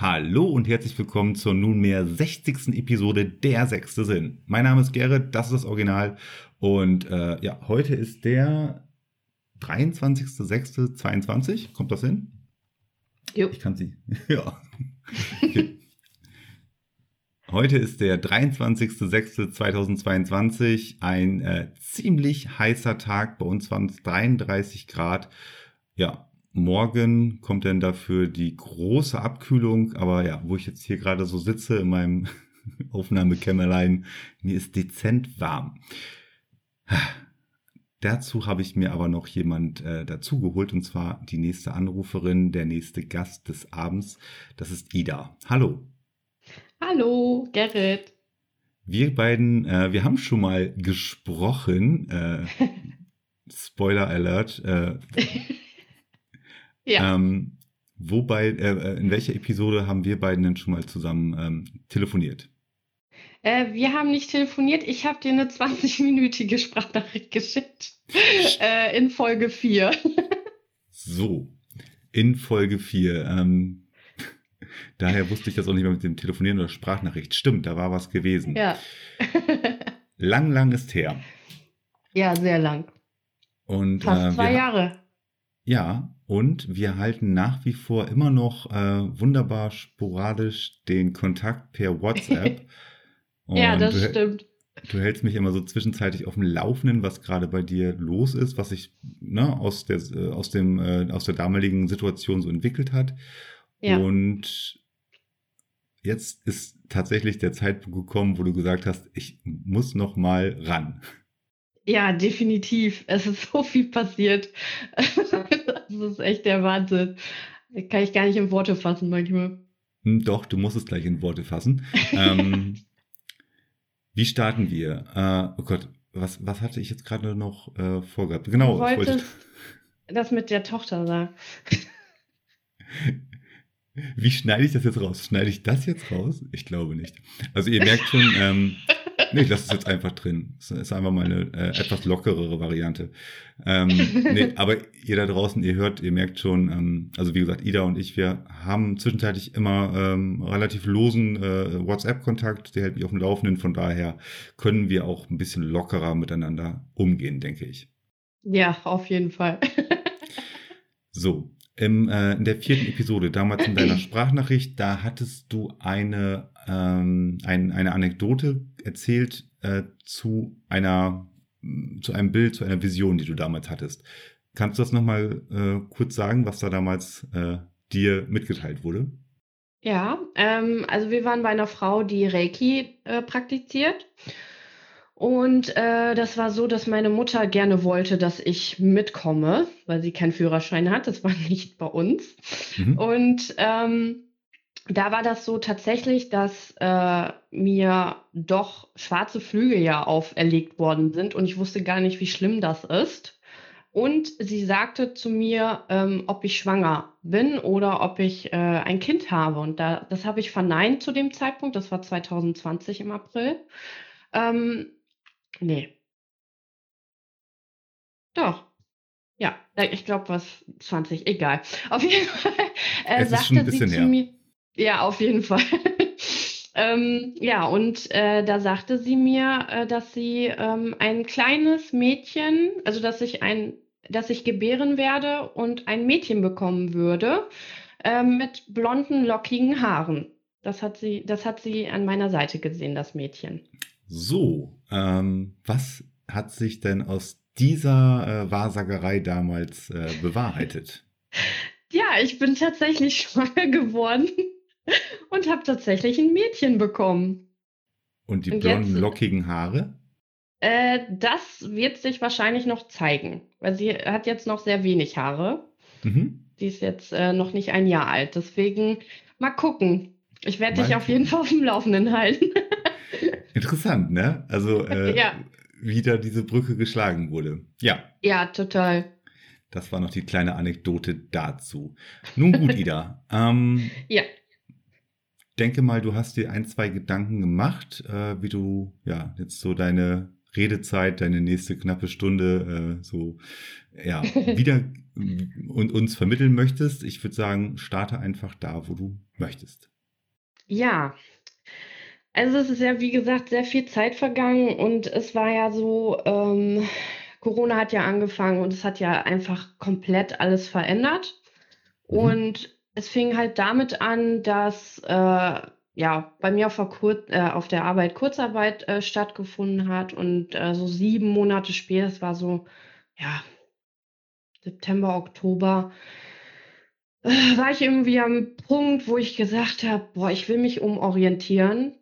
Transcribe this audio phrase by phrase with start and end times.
[0.00, 2.68] Hallo und herzlich willkommen zur nunmehr 60.
[2.68, 4.44] Episode Der sechste Sinn.
[4.46, 6.16] Mein Name ist Gerrit, das ist das Original
[6.60, 8.86] und äh, ja, heute ist der
[9.60, 11.72] 23.06.22.
[11.72, 12.30] Kommt das hin?
[13.34, 13.48] Jo.
[13.48, 13.96] Ich kann sie.
[14.28, 14.62] ja.
[15.42, 15.80] Okay.
[17.50, 23.40] Heute ist der 23.06.2022, ein äh, ziemlich heißer Tag.
[23.40, 25.28] Bei uns waren es 33 Grad.
[25.96, 29.94] Ja, morgen kommt dann dafür die große Abkühlung.
[29.94, 32.26] Aber ja, wo ich jetzt hier gerade so sitze in meinem
[32.92, 34.04] Aufnahmekämmerlein,
[34.42, 35.80] mir ist dezent warm.
[38.00, 42.64] Dazu habe ich mir aber noch jemand äh, dazugeholt und zwar die nächste Anruferin, der
[42.64, 44.18] nächste Gast des Abends.
[44.56, 45.36] Das ist Ida.
[45.46, 45.84] Hallo.
[46.80, 48.14] Hallo, Gerrit.
[48.86, 52.08] Wir beiden, äh, wir haben schon mal gesprochen.
[52.08, 52.46] Äh,
[53.52, 54.62] Spoiler Alert.
[54.64, 54.98] Äh,
[56.88, 57.58] Ja, ähm,
[57.96, 62.48] wobei, äh, in welcher Episode haben wir beiden denn schon mal zusammen ähm, telefoniert?
[63.42, 64.82] äh, wir haben nicht telefoniert.
[64.84, 67.94] Ich habe dir eine 20-minütige Sprachnachricht geschickt.
[68.60, 69.90] Äh, in Folge 4.
[70.90, 71.48] So,
[72.10, 73.24] in Folge 4.
[73.24, 73.86] Ähm,
[74.98, 77.34] daher wusste ich das auch nicht mehr mit dem Telefonieren oder Sprachnachricht.
[77.34, 78.56] Stimmt, da war was gewesen.
[78.56, 78.78] Ja.
[80.16, 81.20] Lang, lang ist her.
[82.12, 82.90] Ja, sehr lang.
[83.66, 84.98] Und, Fast äh, zwei Jahre.
[85.68, 92.00] Ja, und wir halten nach wie vor immer noch äh, wunderbar sporadisch den Kontakt per
[92.00, 92.66] WhatsApp.
[93.50, 94.46] Ja, das du, stimmt.
[94.90, 98.58] Du hältst mich immer so zwischenzeitlich auf dem Laufenden, was gerade bei dir los ist,
[98.58, 102.92] was sich ne, aus, der, äh, aus, dem, äh, aus der damaligen Situation so entwickelt
[102.92, 103.14] hat.
[103.80, 103.96] Ja.
[103.96, 104.82] Und
[106.02, 111.00] jetzt ist tatsächlich der Zeitpunkt gekommen, wo du gesagt hast, ich muss noch mal ran.
[111.88, 113.04] Ja, definitiv.
[113.06, 114.48] Es ist so viel passiert.
[115.90, 117.16] Das ist echt der Wahnsinn.
[117.88, 119.58] Kann ich gar nicht in Worte fassen manchmal.
[120.04, 121.86] Hm, Doch, du musst es gleich in Worte fassen.
[122.12, 122.76] ähm,
[124.14, 125.04] wie starten wir?
[125.14, 128.50] Äh, oh Gott, was, was hatte ich jetzt gerade noch äh, vorgehabt?
[128.50, 129.12] Genau, Du ich wollte.
[129.12, 129.26] wolltest
[130.08, 131.30] das mit der Tochter sagen.
[134.16, 135.24] Wie schneide ich das jetzt raus?
[135.26, 136.44] Schneide ich das jetzt raus?
[136.52, 137.16] Ich glaube nicht.
[137.54, 138.76] Also ihr merkt schon, ähm,
[139.32, 140.54] nee, ich lasse es jetzt einfach drin.
[140.58, 143.10] Es ist einfach mal eine äh, etwas lockerere Variante.
[143.66, 147.64] Ähm, nee, aber ihr da draußen, ihr hört, ihr merkt schon, ähm, also wie gesagt,
[147.64, 153.04] Ida und ich, wir haben zwischenzeitlich immer ähm, relativ losen äh, WhatsApp-Kontakt, der hält mich
[153.04, 154.18] auf dem Laufenden, von daher
[154.56, 157.88] können wir auch ein bisschen lockerer miteinander umgehen, denke ich.
[158.42, 159.58] Ja, auf jeden Fall.
[161.10, 166.50] So, im, äh, in der vierten Episode, damals in deiner Sprachnachricht, da hattest du eine,
[166.66, 171.28] ähm, ein, eine Anekdote erzählt äh, zu einer,
[171.60, 174.02] mh, zu einem Bild, zu einer Vision, die du damals hattest.
[174.56, 177.58] Kannst du das nochmal äh, kurz sagen, was da damals äh,
[177.92, 179.12] dir mitgeteilt wurde?
[179.80, 184.08] Ja, ähm, also wir waren bei einer Frau, die Reiki äh, praktiziert.
[185.18, 190.12] Und äh, das war so, dass meine Mutter gerne wollte, dass ich mitkomme, weil sie
[190.12, 191.08] keinen Führerschein hat.
[191.08, 192.36] Das war nicht bei uns.
[192.76, 192.96] Mhm.
[192.96, 194.28] Und ähm,
[194.86, 201.34] da war das so tatsächlich, dass äh, mir doch schwarze Flüge ja auferlegt worden sind
[201.34, 203.40] und ich wusste gar nicht, wie schlimm das ist.
[203.90, 209.00] Und sie sagte zu mir, ähm, ob ich schwanger bin oder ob ich äh, ein
[209.00, 209.58] Kind habe.
[209.58, 211.74] Und da, das habe ich verneint zu dem Zeitpunkt.
[211.74, 213.56] Das war 2020 im April.
[214.32, 214.92] Ähm,
[215.60, 215.98] nee.
[218.34, 218.64] Doch.
[219.38, 221.62] Ja, ich glaube, was 20, egal.
[221.90, 222.52] Auf jeden Fall
[223.06, 224.28] äh, Es ist schon ein sagte sie zu mir.
[224.76, 225.62] Ja, auf jeden Fall.
[226.76, 232.70] ähm, ja, und äh, da sagte sie mir, äh, dass sie ähm, ein kleines Mädchen,
[232.84, 233.74] also dass ich ein,
[234.08, 237.48] dass ich gebären werde und ein Mädchen bekommen würde
[238.04, 240.30] ähm, mit blonden, lockigen Haaren.
[240.62, 243.68] Das hat sie, das hat sie an meiner Seite gesehen, das Mädchen.
[244.08, 251.04] So, ähm, was hat sich denn aus dieser äh, Wahrsagerei damals äh, bewahrheitet?
[251.92, 254.28] Ja, ich bin tatsächlich schwanger geworden
[255.30, 257.54] und habe tatsächlich ein Mädchen bekommen.
[258.26, 259.94] Und die Und blonden, jetzt- lockigen Haare?
[260.60, 265.68] Äh, das wird sich wahrscheinlich noch zeigen, weil sie hat jetzt noch sehr wenig Haare.
[266.02, 266.44] Mhm.
[266.56, 268.34] Sie ist jetzt äh, noch nicht ein Jahr alt.
[268.34, 268.98] Deswegen
[269.38, 270.14] mal gucken.
[270.44, 272.46] Ich werde dich auf jeden Fall auf dem Laufenden halten.
[273.62, 274.44] Interessant, ne?
[274.48, 275.32] Also, äh, Ja.
[275.80, 277.64] wieder diese Brücke geschlagen wurde.
[277.80, 278.02] Ja.
[278.22, 279.12] Ja, total.
[279.70, 281.94] Das war noch die kleine Anekdote dazu.
[282.36, 283.24] Nun gut, Ida.
[283.30, 284.22] ähm, ja.
[285.58, 289.74] Denke mal, du hast dir ein, zwei Gedanken gemacht, äh, wie du ja jetzt so
[289.74, 293.38] deine Redezeit, deine nächste knappe Stunde äh, so
[294.02, 294.22] ja
[294.56, 294.84] wieder
[295.68, 297.02] und uns vermitteln möchtest.
[297.02, 299.90] Ich würde sagen, starte einfach da, wo du möchtest.
[300.66, 301.14] Ja,
[302.38, 306.18] also es ist ja, wie gesagt, sehr viel Zeit vergangen und es war ja so,
[306.24, 306.88] ähm,
[307.40, 311.34] Corona hat ja angefangen und es hat ja einfach komplett alles verändert.
[312.08, 312.18] Mhm.
[312.18, 315.60] Und es fing halt damit an, dass äh,
[315.94, 320.54] ja bei mir auf der, Kur äh, auf der Arbeit Kurzarbeit äh, stattgefunden hat und
[320.54, 322.66] äh, so sieben Monate später, es war so,
[323.16, 323.42] ja,
[324.62, 325.90] September, Oktober,
[327.22, 331.97] äh, war ich irgendwie am Punkt, wo ich gesagt habe, boah, ich will mich umorientieren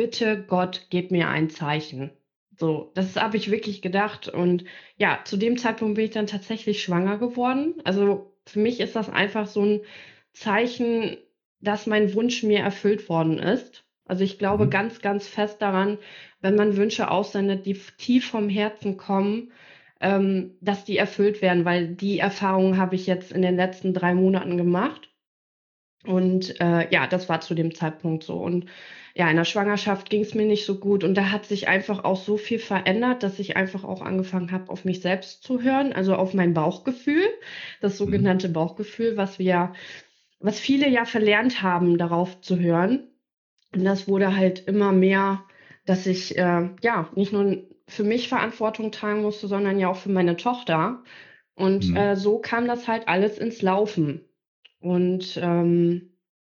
[0.00, 2.10] bitte Gott, gib mir ein Zeichen.
[2.58, 4.28] So, das habe ich wirklich gedacht.
[4.28, 4.64] Und
[4.96, 7.74] ja, zu dem Zeitpunkt bin ich dann tatsächlich schwanger geworden.
[7.84, 9.80] Also für mich ist das einfach so ein
[10.32, 11.18] Zeichen,
[11.60, 13.84] dass mein Wunsch mir erfüllt worden ist.
[14.06, 14.70] Also ich glaube mhm.
[14.70, 15.98] ganz, ganz fest daran,
[16.40, 19.52] wenn man Wünsche aussendet, die tief vom Herzen kommen,
[20.00, 24.14] ähm, dass die erfüllt werden, weil die Erfahrungen habe ich jetzt in den letzten drei
[24.14, 25.09] Monaten gemacht.
[26.04, 28.34] Und äh, ja, das war zu dem Zeitpunkt so.
[28.34, 28.66] Und
[29.14, 32.04] ja, in der Schwangerschaft ging es mir nicht so gut und da hat sich einfach
[32.04, 35.92] auch so viel verändert, dass ich einfach auch angefangen habe, auf mich selbst zu hören,
[35.92, 37.24] also auf mein Bauchgefühl,
[37.80, 38.04] das mhm.
[38.04, 38.48] sogenannte.
[38.48, 39.72] Bauchgefühl, was wir,
[40.38, 43.08] was viele ja verlernt haben, darauf zu hören.
[43.74, 45.44] Und das wurde halt immer mehr,
[45.86, 50.10] dass ich äh, ja nicht nur für mich Verantwortung tragen musste, sondern ja auch für
[50.10, 51.02] meine Tochter.
[51.54, 51.96] Und mhm.
[51.96, 54.24] äh, so kam das halt alles ins Laufen.
[54.80, 56.10] Und ähm,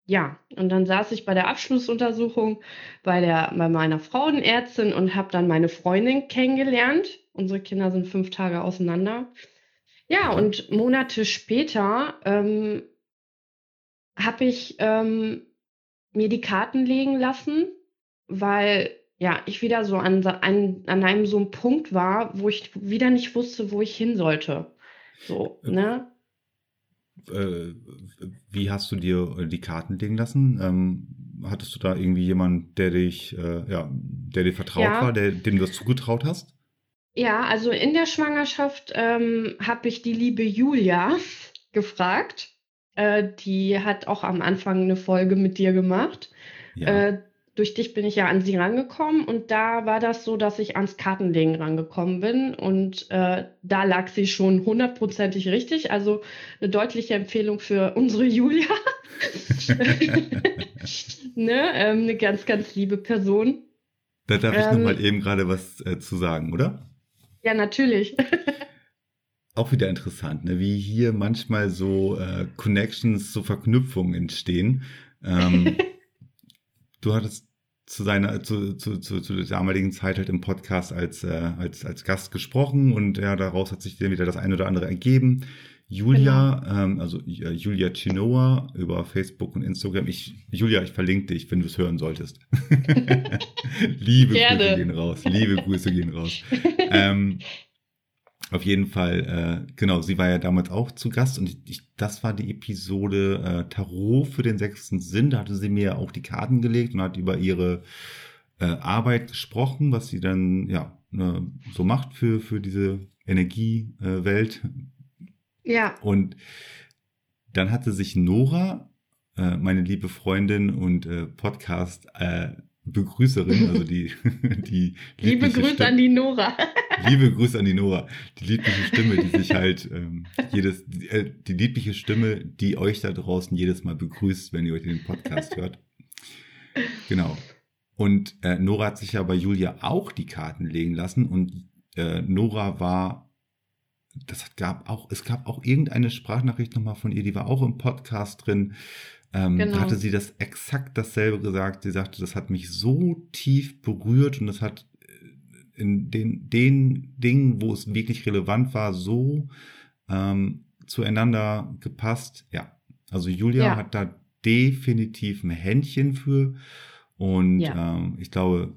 [0.05, 2.63] ja, und dann saß ich bei der Abschlussuntersuchung
[3.03, 7.21] bei, der, bei meiner Frauenärztin und habe dann meine Freundin kennengelernt.
[7.33, 9.33] Unsere Kinder sind fünf Tage auseinander.
[10.09, 12.83] Ja, und Monate später ähm,
[14.17, 15.47] habe ich ähm,
[16.13, 17.69] mir die Karten legen lassen,
[18.27, 22.73] weil ja, ich wieder so an, an, an einem so einem Punkt war, wo ich
[22.75, 24.75] wieder nicht wusste, wo ich hin sollte.
[25.27, 26.12] So, ne?
[27.29, 27.75] Äh,
[28.51, 30.61] wie hast du dir die Karten legen lassen?
[30.63, 35.03] Ähm, hattest du da irgendwie jemanden, der dich, äh, ja, der dir vertraut ja.
[35.03, 36.55] war, der, dem du das zugetraut hast?
[37.15, 41.17] Ja, also in der Schwangerschaft ähm, habe ich die liebe Julia
[41.73, 42.51] gefragt.
[42.95, 46.31] Äh, die hat auch am Anfang eine Folge mit dir gemacht.
[46.75, 47.19] Ja.
[47.55, 50.77] Durch dich bin ich ja an sie rangekommen und da war das so, dass ich
[50.77, 55.91] ans Kartenlegen rangekommen bin und äh, da lag sie schon hundertprozentig richtig.
[55.91, 56.23] Also
[56.61, 58.69] eine deutliche Empfehlung für unsere Julia.
[61.35, 61.73] ne?
[61.75, 63.65] Ähm, eine ganz, ganz liebe Person.
[64.27, 66.89] Da darf ich ähm, nochmal eben gerade was äh, zu sagen, oder?
[67.43, 68.17] Ja, natürlich.
[69.55, 70.59] Auch wieder interessant, ne?
[70.59, 74.85] wie hier manchmal so äh, Connections, so Verknüpfungen entstehen.
[75.23, 75.77] Ähm,
[77.03, 77.47] du hattest
[77.85, 81.85] zu seiner zu, zu, zu, zu der damaligen Zeit halt im Podcast als, äh, als,
[81.85, 85.45] als Gast gesprochen und ja, daraus hat sich dann wieder das eine oder andere ergeben.
[85.89, 86.85] Julia, genau.
[86.85, 90.07] ähm, also äh, Julia Chinoa über Facebook und Instagram.
[90.07, 92.39] Ich, Julia, ich verlinke dich, wenn du es hören solltest.
[93.99, 94.59] liebe Gerne.
[94.59, 95.25] Grüße gehen raus.
[95.25, 96.43] Liebe Grüße gehen raus.
[96.91, 97.41] ähm,
[98.53, 102.23] auf jeden Fall, äh, genau, sie war ja damals auch zu Gast und ich, das
[102.23, 105.31] war die Episode äh, Tarot für den sechsten Sinn.
[105.31, 107.83] Da hatte sie mir auch die Karten gelegt und hat über ihre
[108.61, 114.61] äh, Arbeit gesprochen, was sie dann ja ne, so macht für, für diese Energiewelt.
[115.65, 115.95] ja.
[116.03, 116.37] Und
[117.53, 118.91] dann hatte sich Nora,
[119.37, 122.51] äh, meine liebe Freundin und äh, Podcast, äh,
[122.85, 124.11] Begrüßerin, also die,
[124.43, 126.57] die Liebe Grüße Stimme, an die Nora.
[127.09, 128.09] Liebe Grüße an die Nora.
[128.39, 133.01] Die liebliche Stimme, die sich halt ähm, jedes, die, äh, die liebliche Stimme, die euch
[133.01, 135.79] da draußen jedes Mal begrüßt, wenn ihr euch den Podcast hört.
[137.09, 137.37] Genau.
[137.95, 142.23] Und äh, Nora hat sich ja bei Julia auch die Karten legen lassen und äh,
[142.23, 143.31] Nora war,
[144.27, 147.79] das gab auch, es gab auch irgendeine Sprachnachricht nochmal von ihr, die war auch im
[147.79, 148.75] Podcast drin
[149.35, 149.79] ähm, genau.
[149.79, 151.85] hatte sie das exakt dasselbe gesagt.
[151.85, 157.15] Sie sagte, das hat mich so tief berührt und das hat äh, in den, den
[157.17, 159.49] Dingen, wo es wirklich relevant war, so
[160.09, 162.47] ähm, zueinander gepasst.
[162.53, 162.77] Ja,
[163.11, 163.77] also Julia ja.
[163.77, 166.55] hat da definitiv ein Händchen für
[167.17, 167.97] und ja.
[167.97, 168.77] ähm, ich glaube,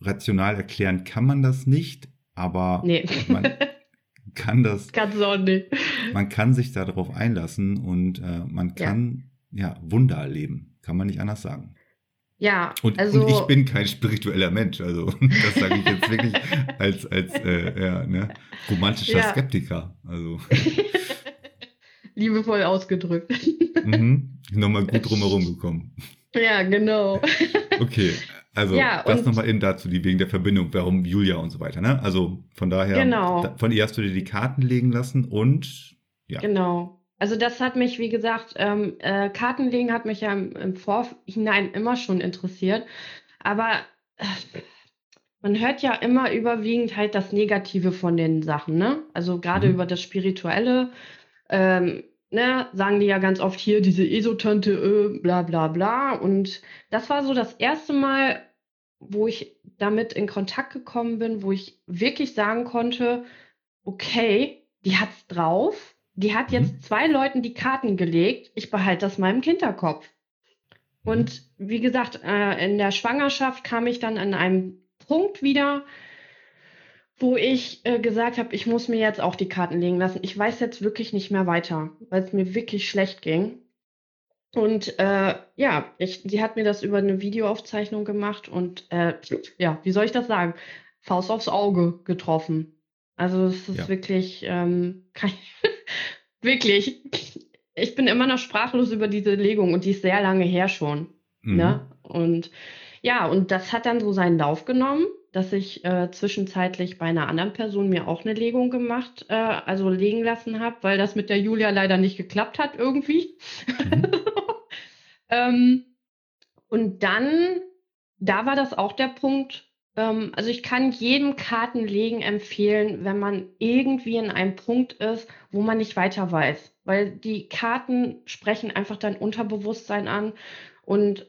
[0.00, 3.04] rational erklären kann man das nicht, aber nee.
[3.28, 3.48] man
[4.34, 4.90] kann das.
[4.90, 5.66] Kannst du auch nicht.
[6.12, 10.76] Man kann sich darauf einlassen und äh, man kann ja Wunder erleben.
[10.82, 11.74] Kann man nicht anders sagen.
[12.38, 16.34] Ja, und, also und ich bin kein spiritueller Mensch, also das sage ich jetzt wirklich
[16.80, 18.34] als, als äh, ja, ne,
[18.68, 19.30] romantischer Ja.
[19.30, 19.96] Skeptiker.
[20.04, 20.40] Also
[22.14, 23.32] liebevoll ausgedrückt.
[23.84, 25.94] mhm, nochmal gut drumherum gekommen.
[26.34, 27.20] ja, genau.
[27.80, 28.10] Okay,
[28.54, 31.80] also Ja, das nochmal eben dazu, die wegen der Verbindung, warum Julia und so weiter.
[31.80, 32.02] Ne?
[32.02, 33.42] Also von daher, Genau.
[33.42, 36.40] da, von ihr hast du dir die Karten legen lassen und ja.
[36.40, 37.01] Genau.
[37.22, 41.70] Also das hat mich, wie gesagt, ähm, äh, Kartenlegen hat mich ja im, im Vorhinein
[41.72, 42.84] immer schon interessiert.
[43.38, 43.70] Aber
[44.16, 44.24] äh,
[45.40, 49.02] man hört ja immer überwiegend halt das Negative von den Sachen, ne?
[49.14, 49.74] Also gerade Mhm.
[49.74, 50.92] über das Spirituelle,
[51.50, 56.12] ähm, ne, sagen die ja ganz oft hier diese Esotante, äh, bla bla bla.
[56.14, 58.42] Und das war so das erste Mal,
[59.00, 63.24] wo ich damit in Kontakt gekommen bin, wo ich wirklich sagen konnte,
[63.84, 65.91] okay, die hat's drauf.
[66.14, 66.54] Die hat Mhm.
[66.54, 68.50] jetzt zwei Leuten die Karten gelegt.
[68.54, 70.08] Ich behalte das im Hinterkopf.
[71.04, 75.84] Und wie gesagt, äh, in der Schwangerschaft kam ich dann an einem Punkt wieder,
[77.18, 80.20] wo ich äh, gesagt habe, ich muss mir jetzt auch die Karten legen lassen.
[80.22, 83.58] Ich weiß jetzt wirklich nicht mehr weiter, weil es mir wirklich schlecht ging.
[84.54, 89.14] Und äh, ja, ich, sie hat mir das über eine Videoaufzeichnung gemacht und äh,
[89.56, 90.54] ja, wie soll ich das sagen?
[91.00, 92.78] Faust aufs Auge getroffen.
[93.16, 93.88] Also es ist Ja.
[93.88, 95.54] wirklich, ähm, kann ich,
[96.42, 97.00] wirklich,
[97.74, 101.08] ich bin immer noch sprachlos über diese Legung und die ist sehr lange her schon.
[101.42, 101.56] Mhm.
[101.56, 101.86] Ne?
[102.02, 102.50] Und
[103.00, 107.26] ja, und das hat dann so seinen Lauf genommen, dass ich äh, zwischenzeitlich bei einer
[107.26, 111.30] anderen Person mir auch eine Legung gemacht, äh, also legen lassen habe, weil das mit
[111.30, 113.36] der Julia leider nicht geklappt hat irgendwie.
[113.78, 114.02] Mhm.
[115.30, 115.84] ähm,
[116.68, 117.60] und dann,
[118.18, 124.16] da war das auch der Punkt, also ich kann jedem Kartenlegen empfehlen, wenn man irgendwie
[124.16, 126.74] in einem Punkt ist, wo man nicht weiter weiß.
[126.84, 130.32] Weil die Karten sprechen einfach dein Unterbewusstsein an
[130.82, 131.26] und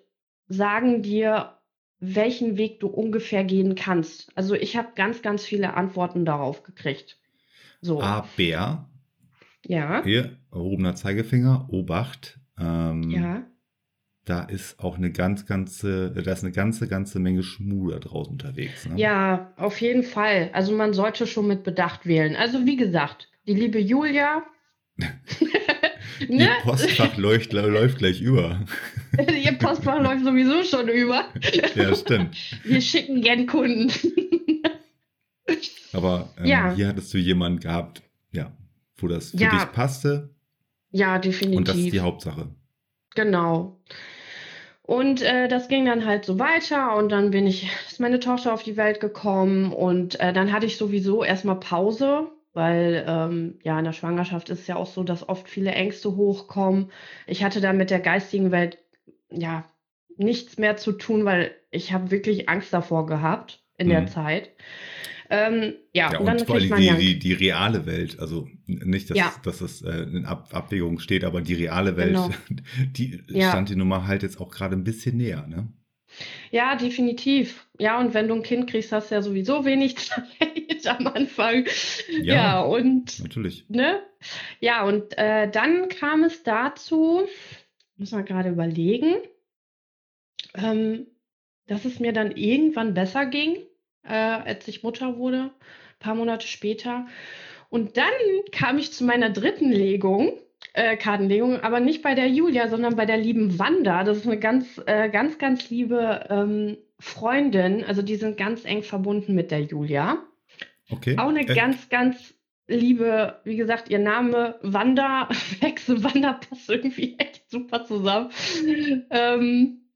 [0.48, 1.58] sagen dir,
[2.00, 4.32] welchen Weg du ungefähr gehen kannst.
[4.36, 7.17] Also ich habe ganz, ganz viele Antworten darauf gekriegt.
[7.82, 8.27] So, Aber,
[9.65, 12.39] ja, hier, erhobener Zeigefinger, Obacht.
[12.58, 13.43] Ähm, ja,
[14.25, 18.31] Da ist auch eine ganz, ganze, da ist eine ganze, ganze Menge Schmuh da draußen
[18.31, 18.87] unterwegs.
[18.87, 18.97] Ne?
[18.97, 20.49] ja, auf jeden Fall.
[20.53, 22.35] Also man sollte schon mit Bedacht wählen.
[22.37, 24.43] Also wie gesagt, die liebe Julia,
[26.19, 26.49] Ihr ne?
[26.61, 28.61] Postfach läuft, läuft gleich über.
[29.43, 31.25] Ihr Postfach läuft sowieso schon über.
[31.75, 32.37] ja, stimmt.
[32.63, 33.91] Wir schicken gern Kunden.
[35.91, 36.73] Aber ähm, Ja.
[36.75, 38.01] hier hattest du jemanden gehabt,
[38.31, 38.51] ja,
[38.97, 40.29] wo das für Ja, dich passte.
[40.91, 41.57] Ja, definitiv.
[41.57, 42.47] Und das ist die Hauptsache.
[43.15, 43.79] Genau.
[44.85, 48.53] Und äh, das ging dann halt so weiter und dann bin ich, ist meine Tochter
[48.53, 53.79] auf die Welt gekommen und äh, dann hatte ich sowieso erstmal Pause, weil ähm, ja
[53.79, 56.91] in der Schwangerschaft ist es ja auch so, dass oft viele Ängste hochkommen.
[57.27, 58.77] Ich hatte da mit der geistigen Welt
[59.31, 59.63] ja
[60.17, 64.07] nichts mehr zu tun, weil ich habe wirklich Angst davor gehabt in der Mhm.
[64.07, 64.49] Zeit.
[65.35, 68.19] Ähm, ja, Ja, und dann und vor allem die, die, die reale Welt.
[68.19, 69.33] Also nicht, dass, Ja.
[69.43, 72.29] dass es äh, in Ab Abwägung steht, aber die reale Welt, Genau.
[72.91, 73.49] die Ja.
[73.49, 75.47] stand die Nummer halt jetzt auch gerade ein bisschen näher.
[75.47, 75.73] Ne?
[76.51, 77.67] Ja, definitiv.
[77.79, 81.65] Ja, und wenn du ein Kind kriegst, hast du ja sowieso wenig Zeit am Anfang.
[82.21, 82.35] Ja.
[82.35, 83.65] Ja, und Natürlich.
[83.69, 84.01] ne?
[84.59, 87.23] Ja, und äh, dann kam es dazu,
[87.97, 89.15] muss man gerade überlegen,
[90.53, 91.07] ähm,
[91.65, 93.57] dass es mir dann irgendwann besser ging,
[94.07, 97.07] äh, als ich Mutter wurde, ein paar Monate später.
[97.69, 98.13] Und dann
[98.51, 100.33] kam ich zu meiner dritten Legung,
[100.74, 104.03] äh, Kartenlegung, aber nicht bei der Julia, sondern bei der lieben Wanda.
[104.03, 107.83] Das ist eine ganz, äh, ganz, ganz liebe ähm, Freundin.
[107.83, 110.24] Also die sind ganz eng verbunden mit der Julia.
[110.89, 111.17] Okay.
[111.17, 112.33] Auch eine Äh, ganz, ganz
[112.67, 115.29] liebe, wie gesagt, ihr Name Wanda,
[115.60, 118.31] Hexe Wanda passt irgendwie echt super zusammen.
[119.10, 119.89] Ähm,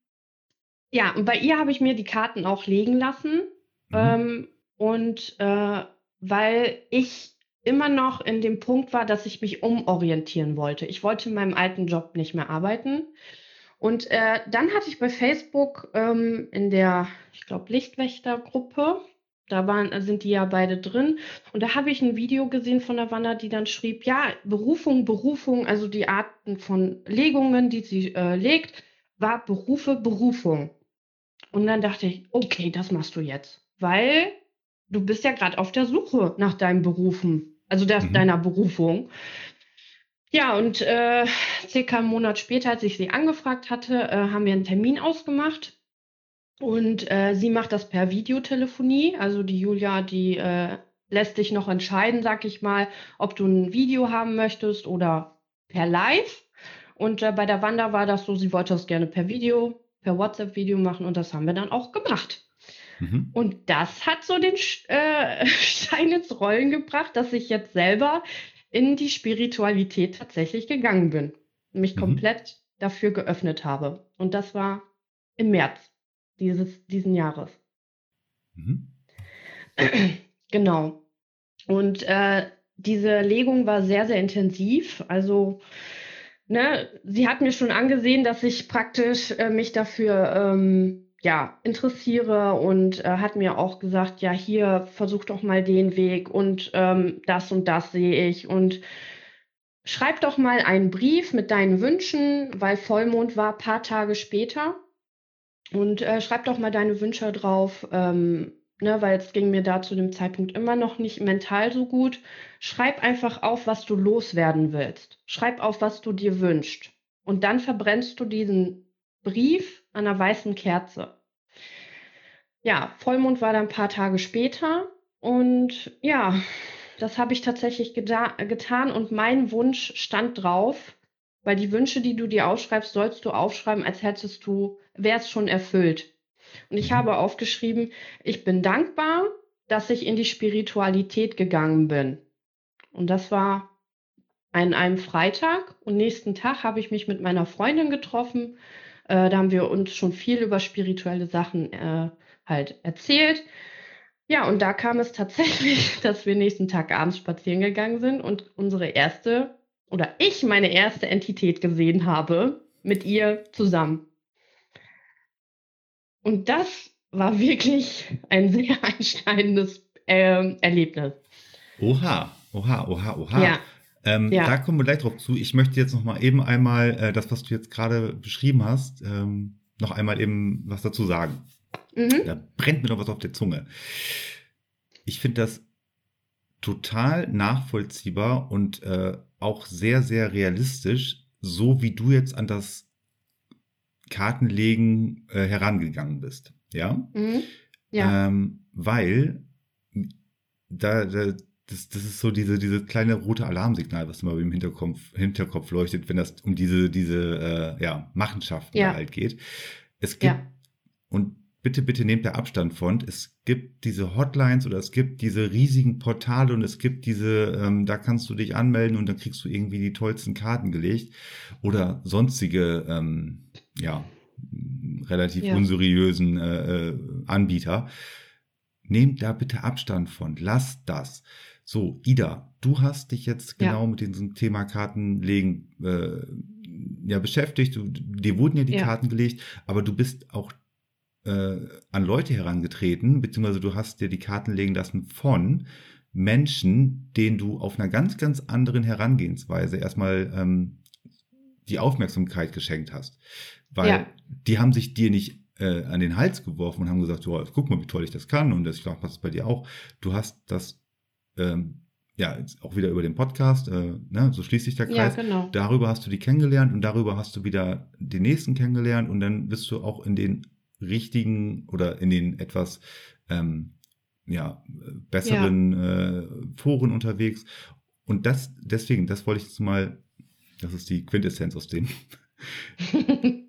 [0.91, 3.41] ja, und bei ihr habe ich mir die Karten auch legen lassen.
[3.89, 3.97] Mhm.
[3.97, 5.83] Ähm, und äh,
[6.19, 7.31] weil ich
[7.63, 10.85] immer noch in dem Punkt war, dass ich mich umorientieren wollte.
[10.85, 13.05] Ich wollte in meinem alten Job nicht mehr arbeiten.
[13.77, 19.01] Und äh, dann hatte ich bei Facebook ähm, in der, ich glaube, Lichtwächtergruppe,
[19.49, 21.19] da waren, sind die ja beide drin.
[21.53, 25.05] Und da habe ich ein Video gesehen von der Wanda, die dann schrieb, ja, Berufung,
[25.05, 28.83] Berufung, also die Arten von Legungen, die sie äh, legt,
[29.17, 30.71] war Berufe, Berufung.
[31.51, 33.66] Und dann dachte ich, okay, das machst du jetzt.
[33.79, 34.31] Weil
[34.89, 38.13] du bist ja gerade auf der Suche nach deinem Berufen, also der, Mhm.
[38.13, 39.09] deiner Berufung.
[40.31, 41.25] Ja, und äh,
[41.67, 45.73] circa einen Monat später, als ich sie angefragt hatte, äh, haben wir einen Termin ausgemacht.
[46.59, 49.15] Und äh, sie macht das per Videotelefonie.
[49.17, 50.77] Also die Julia, die äh,
[51.09, 52.87] lässt dich noch entscheiden, sag ich mal,
[53.19, 56.43] ob du ein Video haben möchtest oder per Live.
[56.95, 59.79] Und äh, bei der Wanda war das so, sie wollte das gerne per Video.
[60.01, 62.46] per WhatsApp-Video machen und das haben wir dann auch gemacht.
[62.99, 63.29] Mhm.
[63.33, 64.55] Und das hat so den
[64.87, 68.23] äh, Stein ins Rollen gebracht, dass ich jetzt selber
[68.69, 71.33] in die Spiritualität tatsächlich gegangen bin.
[71.71, 71.99] Mich Mhm.
[71.99, 74.09] komplett dafür geöffnet habe.
[74.17, 74.83] Und das war
[75.35, 75.79] im März
[76.39, 77.51] dieses, diesen Jahres.
[78.55, 78.87] Mhm.
[80.51, 81.03] Genau.
[81.67, 85.03] Und äh, diese Legung war sehr, sehr intensiv.
[85.09, 85.59] Also,
[86.47, 92.53] ne, sie hat mir schon angesehen, dass ich praktisch äh, mich dafür ähm, ja, interessiere
[92.53, 97.21] und äh, hat mir auch gesagt, ja, hier versuch doch mal den Weg und ähm,
[97.25, 98.81] das und das sehe ich und
[99.83, 104.75] schreib doch mal einen Brief mit deinen Wünschen, weil Vollmond war ein paar Tage später
[105.71, 109.81] und äh, schreib doch mal deine Wünsche drauf, ähm, ne, weil es ging mir da
[109.81, 112.19] zu dem Zeitpunkt immer noch nicht mental so gut.
[112.59, 115.19] Schreib einfach auf, was du loswerden willst.
[115.25, 116.91] Schreib auf, was du dir wünschst.
[117.23, 118.93] Und dann verbrennst du diesen
[119.23, 121.17] Brief einer weißen Kerze.
[122.61, 124.87] Ja, Vollmond war dann ein paar Tage später
[125.19, 126.39] und ja,
[126.99, 130.95] das habe ich tatsächlich geta getan und mein Wunsch stand drauf,
[131.43, 135.47] weil die Wünsche, die du dir aufschreibst, sollst du aufschreiben, als hättest du, wär's schon
[135.47, 136.13] erfüllt.
[136.69, 137.91] Und ich habe aufgeschrieben,
[138.23, 139.23] ich bin dankbar,
[139.67, 142.19] dass ich in die Spiritualität gegangen bin.
[142.91, 143.69] Und das war
[144.51, 148.57] an einem Freitag und nächsten Tag habe ich mich mit meiner Freundin getroffen.
[149.07, 152.09] Äh, da haben wir uns schon viel über spirituelle Sachen äh,
[152.45, 153.43] halt erzählt.
[154.27, 158.51] Ja, und da kam es tatsächlich, dass wir nächsten Tag abends spazieren gegangen sind und
[158.57, 159.57] unsere erste
[159.89, 164.07] oder ich meine erste Entität gesehen habe mit ihr zusammen.
[166.23, 171.13] Und das war wirklich ein sehr einschneidendes ähm, Erlebnis.
[171.79, 173.43] Oha, oha, oha, oha.
[173.43, 173.59] Ja,
[174.07, 174.45] Ähm, Ja.
[174.45, 175.35] Da kommen wir gleich drauf zu.
[175.35, 179.01] Ich möchte jetzt noch mal eben einmal äh, das, was du jetzt gerade beschrieben hast,
[179.01, 181.41] ähm, noch einmal eben was dazu sagen.
[181.95, 182.25] mhm.
[182.25, 183.67] Da brennt mir noch was auf der Zunge.
[185.05, 185.61] Ich finde das
[186.61, 192.87] total nachvollziehbar und äh, auch sehr, sehr realistisch, so wie du jetzt an das
[194.09, 196.53] Kartenlegen äh, herangegangen bist.
[196.73, 197.07] Ja?
[197.13, 197.43] Mhm.
[197.91, 199.43] ja, Ähm, weil
[200.69, 201.33] da, da
[201.67, 206.07] das, das ist so diese, diese kleine rote Alarmsignal, was immer im Hinterkopf, Hinterkopf leuchtet,
[206.09, 208.93] wenn das um diese, diese äh, ja, Machenschaften Ja.
[208.93, 209.39] halt geht.
[209.99, 210.51] Es gibt, Ja.
[211.09, 215.51] und bitte, bitte nehmt da Abstand von, es gibt diese Hotlines oder es gibt diese
[215.51, 219.43] riesigen Portale und es gibt diese, ähm, da kannst du dich anmelden und dann kriegst
[219.43, 221.13] du irgendwie die tollsten Karten gelegt
[221.61, 224.05] oder sonstige, ähm, ja,
[225.09, 225.55] relativ Ja.
[225.57, 227.89] unseriösen äh, äh, Anbieter.
[228.83, 230.37] Nehmt da bitte Abstand von.
[230.37, 231.23] Lasst das.
[231.69, 233.71] So, Ida, du hast dich jetzt Ja.
[233.71, 236.25] genau mit diesem Thema Kartenlegen äh,
[237.05, 237.75] ja, beschäftigt.
[237.75, 238.85] Du, dir wurden ja die Ja.
[238.85, 240.53] Karten gelegt, aber du bist auch
[241.25, 241.57] äh,
[241.91, 245.67] an Leute herangetreten, beziehungsweise du hast dir die Karten legen lassen von
[246.13, 250.77] Menschen, denen du auf einer ganz, ganz anderen Herangehensweise erstmal ähm,
[251.67, 253.19] die Aufmerksamkeit geschenkt hast.
[253.71, 254.07] Weil Ja.
[254.25, 257.81] die haben sich dir nicht äh, an den Hals geworfen und haben gesagt, guck mal,
[257.81, 259.67] wie toll ich das kann und das, ich glaube, passt bei dir auch.
[259.99, 260.81] Du hast das
[261.37, 261.81] ähm,
[262.17, 265.15] ja jetzt auch wieder über den Podcast, äh, ne, so schließt sich der ja, Kreis.
[265.15, 265.49] genau.
[265.51, 269.47] Darüber hast du die kennengelernt und darüber hast du wieder den nächsten kennengelernt und dann
[269.47, 270.47] bist du auch in den
[270.81, 272.79] richtigen oder in den etwas
[273.29, 273.73] ähm,
[274.25, 274.61] ja,
[275.09, 277.45] besseren äh, Foren unterwegs.
[278.03, 280.01] Und das, deswegen, das wollte ich jetzt mal,
[280.59, 281.87] das ist die Quintessenz aus dem.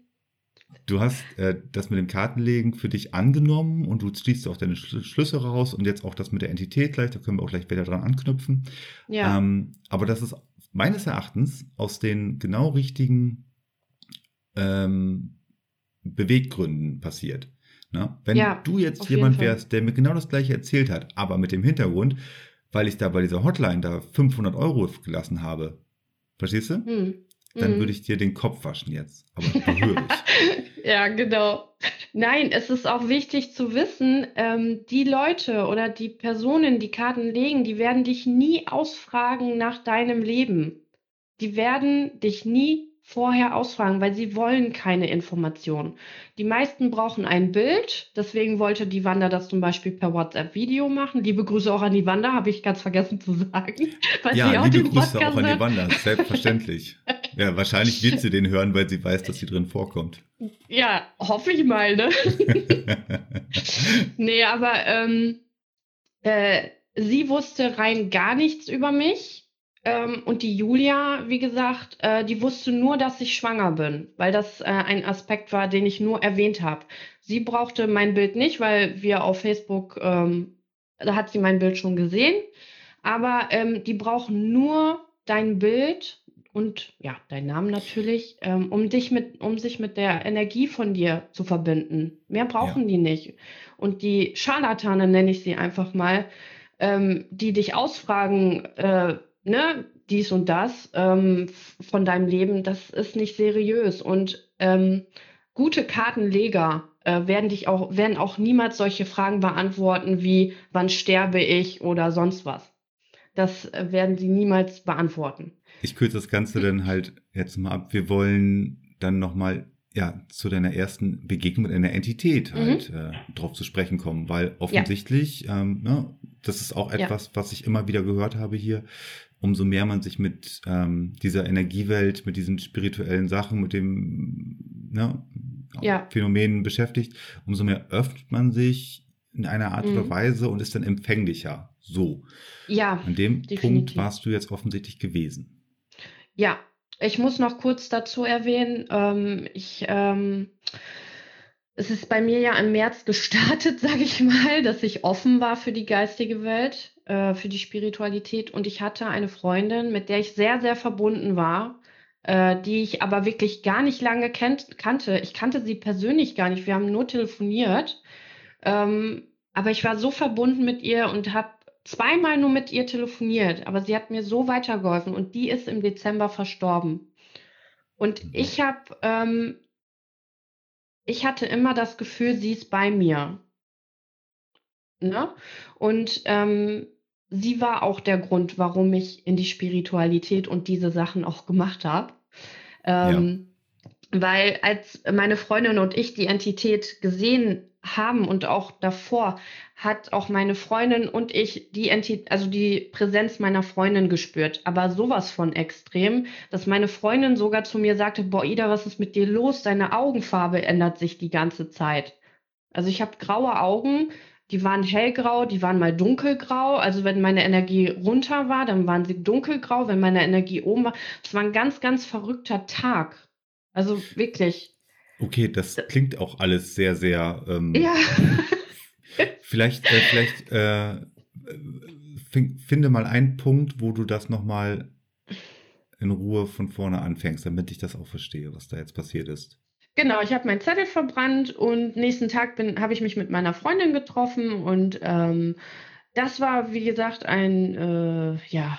[0.89, 4.75] Du hast äh, das mit dem Kartenlegen für dich angenommen und du schließt auch deine
[4.75, 7.51] Schl Schlüsse raus und jetzt auch das mit der Entität gleich, da können wir auch
[7.51, 8.65] gleich wieder dran anknüpfen.
[9.07, 10.35] ja, Ähm, aber das ist
[10.73, 13.45] meines Erachtens aus den genau richtigen
[14.57, 15.41] ähm,
[16.05, 17.49] Beweggründen passiert.
[17.93, 18.17] Ne?
[18.25, 21.53] Wenn Ja, du jetzt jemand wärst, der mir genau das gleiche erzählt hat, aber mit
[21.53, 22.17] dem Hintergrund,
[22.73, 25.83] weil ich da bei dieser Hotline da 500 Euro gelassen habe,
[26.39, 26.87] verstehst du?
[26.87, 27.28] hm.
[27.55, 27.79] Dann hm.
[27.79, 30.05] würde ich dir den Kopf waschen jetzt, aber behörig.
[30.85, 31.75] Ja, genau.
[32.15, 37.31] Nein, es ist auch wichtig zu wissen, ähm, die Leute oder die Personen, die Karten
[37.31, 40.81] legen, die werden dich nie ausfragen nach deinem Leben.
[41.41, 45.95] Die werden dich nie vorher ausfragen, weil sie wollen keine Informationen.
[46.37, 51.25] Die meisten brauchen ein Bild, deswegen wollte die Wanda das zum Beispiel per WhatsApp-Video machen.
[51.25, 53.95] Liebe Grüße auch an die Wanda, habe ich ganz vergessen zu sagen.
[54.23, 55.59] weil sie ja, auch liebe Grüße Podcast auch an die.
[55.59, 56.99] Wanda, selbstverständlich.
[57.39, 60.21] ja, wahrscheinlich wird sie den hören, weil sie weiß, dass sie drin vorkommt.
[60.69, 62.11] Ja, hoffe ich mal, ne?
[64.19, 65.41] Nee, aber ähm,
[66.21, 69.48] äh, sie wusste rein gar nichts über mich.
[69.89, 74.33] Ähm, und die Julia, wie gesagt, äh, die wusste nur, dass ich schwanger bin, weil
[74.33, 76.87] das äh, ein Aspekt war, den ich nur erwähnt habe.
[77.21, 80.59] Sie brauchte mein Bild nicht, weil wir auf Facebook, ähm,
[80.99, 82.35] da hat sie mein Bild schon gesehen.
[83.03, 86.21] Aber ähm, die brauchen nur dein Bild
[86.53, 90.95] und ja, dein Namen natürlich, ähm, um dich mit, um sich mit der Energie von
[90.95, 92.19] dir zu verbinden.
[92.29, 92.89] Mehr brauchen ja.
[92.89, 93.35] die nicht.
[93.77, 96.25] Und die Scharlatane nenne ich sie einfach mal,
[96.81, 101.49] ähm, die dich ausfragen, äh, ne, dies und das ähm,
[101.81, 104.03] von deinem Leben, das ist nicht seriös.
[104.03, 105.07] Und ähm,
[105.55, 111.41] gute Kartenleger äh, werden dich auch, werden auch niemals solche Fragen beantworten wie, wann sterbe
[111.41, 112.73] ich oder sonst was.
[113.35, 115.53] Das äh, werden sie niemals beantworten.
[115.83, 117.93] Ich kürze das Ganze dann halt jetzt mal ab.
[117.93, 122.59] Wir wollen dann nochmal ja, zu deiner ersten Begegnung mit einer Entität mhm.
[122.59, 122.97] halt mhm.
[122.97, 125.61] äh, drauf zu sprechen kommen, weil offensichtlich, ja.
[125.61, 127.31] ähm, ne, das ist auch etwas, ja.
[127.35, 128.85] was ich immer wieder gehört habe hier,
[129.41, 134.59] umso mehr man sich mit ähm, dieser Energiewelt, mit diesen spirituellen Sachen, mit dem
[134.91, 135.23] ne,
[135.81, 136.07] ja.
[136.11, 137.15] Phänomenen beschäftigt,
[137.47, 139.93] umso mehr öffnet man sich in einer Art mhm.
[139.93, 141.75] oder Weise und ist dann empfänglicher.
[141.81, 142.25] So.
[142.67, 143.03] Ja.
[143.07, 143.61] An dem definitiv.
[143.61, 145.63] Punkt warst du jetzt offensichtlich gewesen.
[146.35, 146.59] Ja,
[147.01, 150.51] ich muss noch kurz dazu erwähnen, ähm, ich ähm,
[151.79, 155.57] es ist bei mir ja im März gestartet, sage ich mal, dass ich offen war
[155.57, 158.51] für die geistige Welt, äh, für die Spiritualität.
[158.51, 161.81] Und ich hatte eine Freundin, mit der ich sehr, sehr verbunden war,
[162.23, 165.19] äh, die ich aber wirklich gar nicht lange kennt, kannte.
[165.19, 166.67] Ich kannte sie persönlich gar nicht.
[166.67, 168.03] Wir haben nur telefoniert.
[168.63, 171.51] Ähm, aber ich war so verbunden mit ihr und habe
[171.85, 173.67] zweimal nur mit ihr telefoniert.
[173.67, 175.15] Aber sie hat mir so weitergeholfen.
[175.15, 177.13] Und die ist im Dezember verstorben.
[177.97, 178.31] Und mhm.
[178.35, 179.59] ich habe ähm,
[181.09, 183.41] ich hatte immer das Gefühl, sie ist bei mir.
[185.01, 185.35] Ne?
[185.77, 186.87] Und ähm,
[187.31, 191.85] sie war auch der Grund, warum ich in die Spiritualität und diese Sachen auch gemacht
[191.85, 192.13] habe.
[192.85, 193.49] Ähm,
[194.13, 194.21] ja.
[194.21, 199.39] Weil als meine Freundin und ich die Entität gesehen haben und auch davor
[199.77, 204.91] hat auch meine Freundin und ich die Entität, also die Präsenz meiner Freundin gespürt, aber
[204.91, 209.15] sowas von extrem, dass meine Freundin sogar zu mir sagte, boah Ida, was ist mit
[209.15, 209.63] dir los?
[209.63, 212.15] Deine Augenfarbe ändert sich die ganze Zeit.
[212.73, 214.11] Also ich habe graue Augen,
[214.51, 216.77] die waren hellgrau, die waren mal dunkelgrau.
[216.77, 219.89] Also wenn meine Energie runter war, dann waren sie dunkelgrau.
[219.89, 223.29] Wenn meine Energie oben war, es war ein ganz, ganz verrückter Tag.
[223.73, 224.75] Also wirklich.
[225.21, 227.45] Okay, das klingt auch alles sehr, sehr.
[227.49, 227.95] Ähm, ja.
[229.43, 231.01] vielleicht, äh, vielleicht äh,
[232.67, 234.91] finde mal einen Punkt, wo du das nochmal
[236.01, 239.58] in Ruhe von vorne anfängst, damit ich das auch verstehe, was da jetzt passiert ist.
[239.99, 243.93] Genau, ich habe meinen Zettel verbrannt und nächsten Tag habe ich mich mit meiner Freundin
[243.93, 245.57] getroffen und ähm,
[246.15, 248.79] das war, wie gesagt, ein, äh, ja,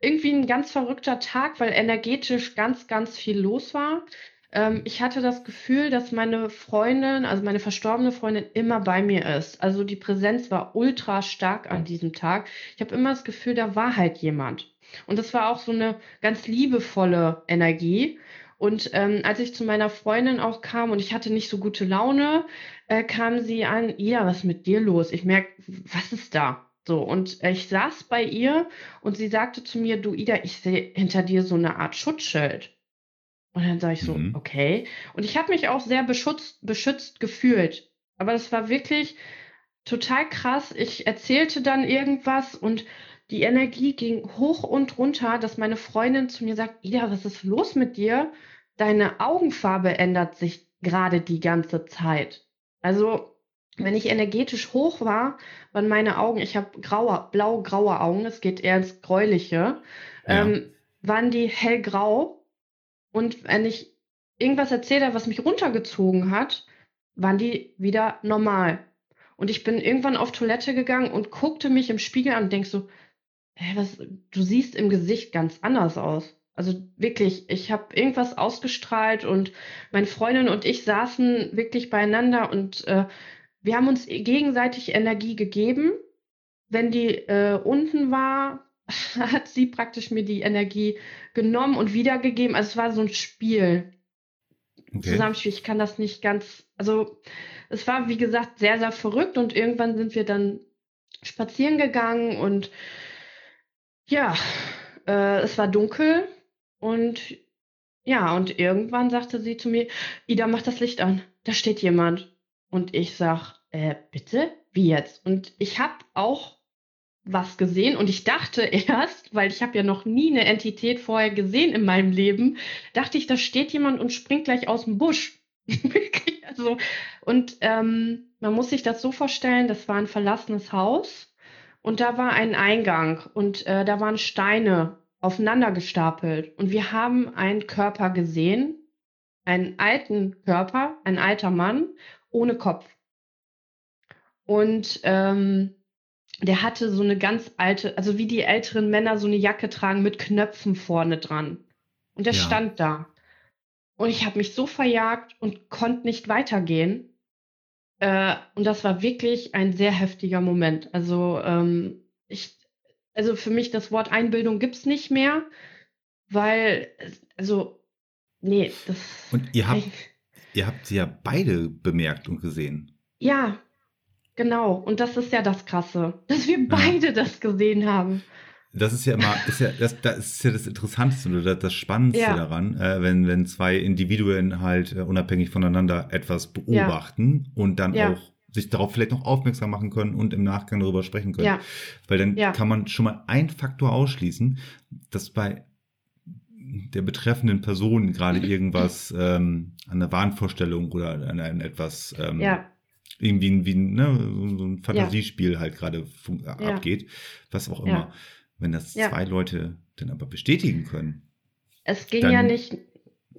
[0.00, 4.04] irgendwie ein ganz verrückter Tag, weil energetisch ganz, ganz viel los war.
[4.50, 9.24] Ähm, ich hatte das Gefühl, dass meine Freundin, also meine verstorbene Freundin, immer bei mir
[9.36, 9.62] ist.
[9.62, 12.48] Also die Präsenz war ultra stark an diesem Tag.
[12.74, 14.74] Ich habe immer das Gefühl, da war halt jemand.
[15.06, 18.18] Und das war auch so eine ganz liebevolle Energie.
[18.58, 21.84] Und ähm, als ich zu meiner Freundin auch kam und ich hatte nicht so gute
[21.84, 22.46] Laune,
[22.88, 25.12] äh, kam sie an, Ida, was ist mit dir los?
[25.12, 26.70] Ich merke, was ist da?
[26.86, 28.68] So, und ich saß bei ihr
[29.00, 32.72] und sie sagte zu mir, du Ida, ich sehe hinter dir so eine Art Schutzschild.
[33.52, 34.34] Und dann sage ich so, mhm.
[34.34, 34.86] okay.
[35.14, 37.90] Und ich habe mich auch sehr beschützt, beschützt gefühlt.
[38.16, 39.16] Aber das war wirklich
[39.84, 40.72] total krass.
[40.76, 42.84] Ich erzählte dann irgendwas und
[43.30, 47.42] die Energie ging hoch und runter, dass meine Freundin zu mir sagt, Ida, was ist
[47.42, 48.32] los mit dir?
[48.76, 52.46] Deine Augenfarbe ändert sich gerade die ganze Zeit.
[52.82, 53.36] Also,
[53.78, 55.38] wenn ich energetisch hoch war,
[55.72, 59.82] waren meine Augen, ich habe graue, blau-graue Augen, es geht eher ins Gräuliche,
[60.26, 60.42] ja.
[60.42, 62.44] ähm, waren die hellgrau.
[63.12, 63.92] Und wenn ich
[64.38, 66.66] irgendwas erzählt habe, was mich runtergezogen hat,
[67.16, 68.84] waren die wieder normal.
[69.36, 72.66] Und ich bin irgendwann auf Toilette gegangen und guckte mich im Spiegel an und denk
[72.66, 72.88] so,
[73.56, 76.36] hä, was, du siehst im Gesicht ganz anders aus.
[76.54, 79.52] Also wirklich, ich habe irgendwas ausgestrahlt und
[79.92, 83.06] meine Freundin und ich saßen wirklich beieinander und äh,
[83.60, 85.92] wir haben uns gegenseitig Energie gegeben.
[86.68, 88.70] Wenn die äh, unten war,
[89.18, 90.98] hat sie praktisch mir die Energie
[91.34, 92.56] genommen und wiedergegeben.
[92.56, 93.92] Also es war so ein Spiel.
[94.94, 95.10] Okay.
[95.10, 95.52] Zusammenspiel.
[95.52, 96.66] Ich kann das nicht ganz.
[96.76, 97.20] Also
[97.68, 100.60] es war, wie gesagt, sehr, sehr verrückt und irgendwann sind wir dann
[101.22, 102.70] spazieren gegangen und
[104.08, 104.34] ja,
[105.06, 106.28] äh, es war dunkel
[106.78, 107.20] und
[108.04, 109.88] ja, und irgendwann sagte sie zu mir,
[110.26, 112.32] Ida, mach das Licht an, da steht jemand.
[112.70, 114.52] Und ich sag, äh, bitte?
[114.72, 115.26] Wie jetzt?
[115.26, 116.56] Und ich habe auch
[117.24, 121.30] was gesehen und ich dachte erst, weil ich habe ja noch nie eine Entität vorher
[121.30, 122.58] gesehen in meinem Leben,
[122.92, 125.40] dachte ich, da steht jemand und springt gleich aus dem Busch.
[126.46, 126.78] also,
[127.22, 131.25] und ähm, man muss sich das so vorstellen, das war ein verlassenes Haus
[131.86, 137.32] und da war ein Eingang und äh, da waren Steine aufeinander gestapelt und wir haben
[137.36, 138.74] einen Körper gesehen,
[139.44, 141.86] einen alten Körper, ein alter Mann
[142.28, 142.84] ohne Kopf.
[144.46, 145.76] Und ähm,
[146.42, 150.02] der hatte so eine ganz alte, also wie die älteren Männer so eine Jacke tragen
[150.02, 151.64] mit Knöpfen vorne dran.
[152.14, 152.40] Und der ja.
[152.40, 153.06] stand da.
[153.96, 157.15] Und ich habe mich so verjagt und konnte nicht weitergehen.
[157.98, 160.92] Äh, und das war wirklich ein sehr heftiger Moment.
[160.94, 162.56] Also ähm, ich,
[163.14, 165.44] also für mich das Wort Einbildung gibt's nicht mehr,
[166.28, 166.88] weil,
[167.36, 167.82] also,
[168.40, 168.96] nee, das.
[169.32, 169.84] Und ihr habt,
[170.54, 172.98] ihr habt sie ja beide bemerkt und gesehen.
[173.18, 173.58] Ja,
[174.36, 177.12] Genau, und das ist ja das Krasse, dass wir beide ja.
[177.12, 178.22] das gesehen haben.
[178.78, 181.74] Das ist ja immer, ist ja, das, das ist ja das Interessanteste oder das, das
[181.74, 182.36] Spannendste ja.
[182.36, 187.62] daran, äh, wenn, wenn zwei Individuen halt äh, unabhängig voneinander etwas beobachten ja.
[187.62, 191.32] und dann auch sich darauf vielleicht noch aufmerksam machen können und im Nachgang darüber sprechen
[191.32, 191.46] können.
[191.46, 191.60] Ja.
[192.08, 194.58] Weil dann kann man schon mal einen Faktor ausschließen,
[195.10, 195.64] dass bei
[196.94, 202.66] der betreffenden Person gerade irgendwas ähm, an der Wahnvorstellung oder an, an etwas ähm, ja
[203.18, 204.14] irgendwie wie ne,
[204.58, 205.60] so ein Fantasiespiel ja.
[205.60, 206.06] halt gerade
[206.44, 206.52] ja.
[206.56, 207.08] abgeht,
[207.50, 208.12] was auch immer.
[208.58, 208.64] Ja.
[208.64, 211.22] Wenn das zwei Leute dann aber bestätigen können.
[211.84, 212.76] Es ging dann, ja nicht,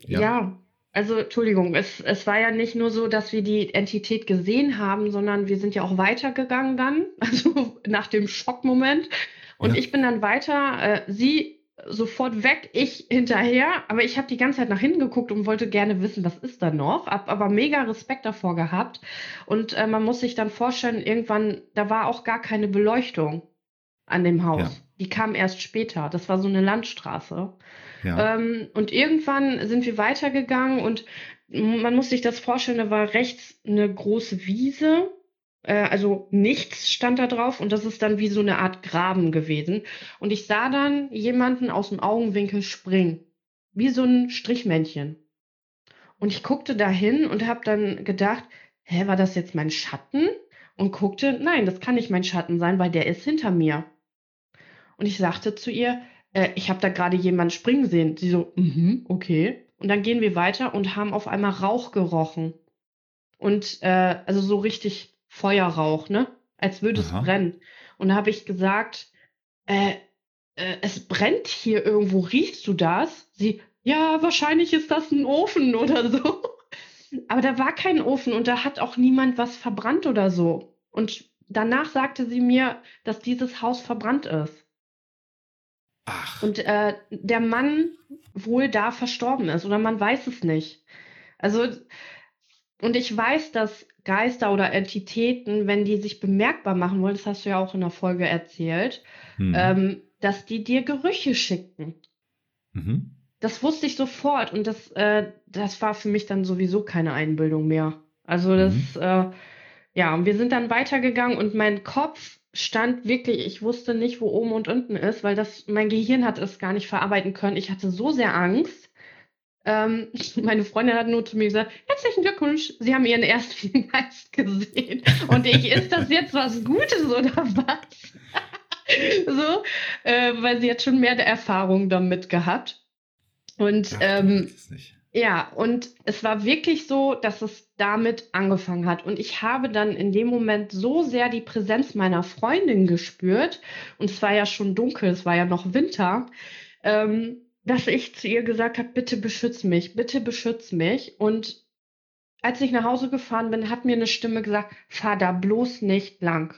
[0.07, 0.57] ja.
[0.91, 5.11] also Entschuldigung, es, es war ja nicht nur so, dass wir die Entität gesehen haben,
[5.11, 9.09] sondern wir sind ja auch weitergegangen dann, also nach dem Schockmoment.
[9.59, 10.77] Und ich bin dann weiter,
[11.07, 15.31] äh, sie sofort weg, ich hinterher, aber ich habe die ganze Zeit nach hinten geguckt
[15.31, 18.99] und wollte gerne wissen, was ist da noch, hab aber mega Respekt davor gehabt
[19.45, 23.43] und äh, man muss sich dann vorstellen, irgendwann, da war auch gar keine Beleuchtung
[24.07, 24.61] an dem Haus.
[24.61, 24.71] Ja.
[24.99, 26.09] Die kam erst später.
[26.09, 27.53] Das war so eine Landstraße.
[28.03, 28.35] Ja.
[28.35, 31.05] Ähm, und irgendwann sind wir weitergegangen und
[31.49, 35.09] man muss sich das vorstellen, da war rechts eine große Wiese
[35.67, 39.31] äh, also nichts stand da drauf und das ist dann wie so eine Art Graben
[39.31, 39.83] gewesen.
[40.19, 43.19] Und ich sah dann jemanden aus dem Augenwinkel springen,
[43.73, 45.17] wie so ein Strichmännchen.
[46.19, 48.43] Und ich guckte dahin und habe dann gedacht,
[48.83, 50.29] hä, war das jetzt mein Schatten?
[50.77, 53.85] Und guckte, nein, das kann nicht mein Schatten sein, weil der ist hinter mir.
[54.97, 56.01] Und ich sagte zu ihr,
[56.33, 58.17] äh, ich habe da gerade jemanden springen sehen.
[58.17, 59.63] Sie so, mhm, okay.
[59.77, 62.53] Und dann gehen wir weiter und haben auf einmal Rauch gerochen.
[63.37, 66.27] Und äh, also so richtig Feuerrauch, ne?
[66.57, 67.61] Als würde es brennen.
[67.97, 69.11] Und da habe ich gesagt,
[69.67, 69.93] äh,
[70.55, 73.29] äh, es brennt hier irgendwo, riechst du das?
[73.33, 76.41] Sie, ja, wahrscheinlich ist das ein Ofen oder so.
[77.27, 80.75] Aber da war kein Ofen und da hat auch niemand was verbrannt oder so.
[80.89, 84.66] Und danach sagte sie mir, dass dieses Haus verbrannt ist.
[86.07, 86.41] Ach.
[86.41, 87.89] Und äh, der Mann
[88.33, 90.83] wohl da verstorben ist oder man weiß es nicht.
[91.37, 91.67] Also,
[92.81, 97.45] und ich weiß, dass Geister oder Entitäten, wenn die sich bemerkbar machen wollen, das hast
[97.45, 99.03] du ja auch in der Folge erzählt,
[99.37, 99.53] mhm.
[99.55, 101.95] ähm, dass die dir Gerüche schicken.
[102.71, 103.11] Mhm.
[103.41, 107.67] Das wusste ich sofort und das, äh, das war für mich dann sowieso keine Einbildung
[107.67, 108.01] mehr.
[108.23, 109.01] Also das, mhm.
[109.01, 109.25] äh,
[109.93, 114.27] ja, und wir sind dann weitergegangen und mein Kopf stand wirklich, ich wusste nicht, wo
[114.27, 117.57] oben und unten ist, weil das, mein Gehirn hat es gar nicht verarbeiten können.
[117.57, 118.89] Ich hatte so sehr Angst.
[119.65, 120.07] Ähm,
[120.41, 125.03] meine Freundin hat nur zu mir gesagt, herzlichen Glückwunsch, Sie haben Ihren ersten Geist gesehen.
[125.27, 128.13] Und ich, ist das jetzt was Gutes oder was?
[129.25, 129.63] so,
[130.03, 132.81] äh, weil sie hat schon mehr Erfahrung damit gehabt.
[133.57, 134.51] Und Ach, ähm,
[135.17, 139.03] ja, und es war wirklich so, dass es damit angefangen hat.
[139.03, 143.59] Und ich habe dann in dem Moment so sehr die Präsenz meiner Freundin gespürt.
[143.97, 146.27] Und es war ja schon dunkel, es war ja noch Winter.
[146.83, 151.19] Ähm, dass ich zu ihr gesagt habe, bitte beschütz mich, bitte beschütz mich.
[151.19, 151.65] Und
[152.43, 156.21] als ich nach Hause gefahren bin, hat mir eine Stimme gesagt, fahr da bloß nicht
[156.21, 156.53] lang.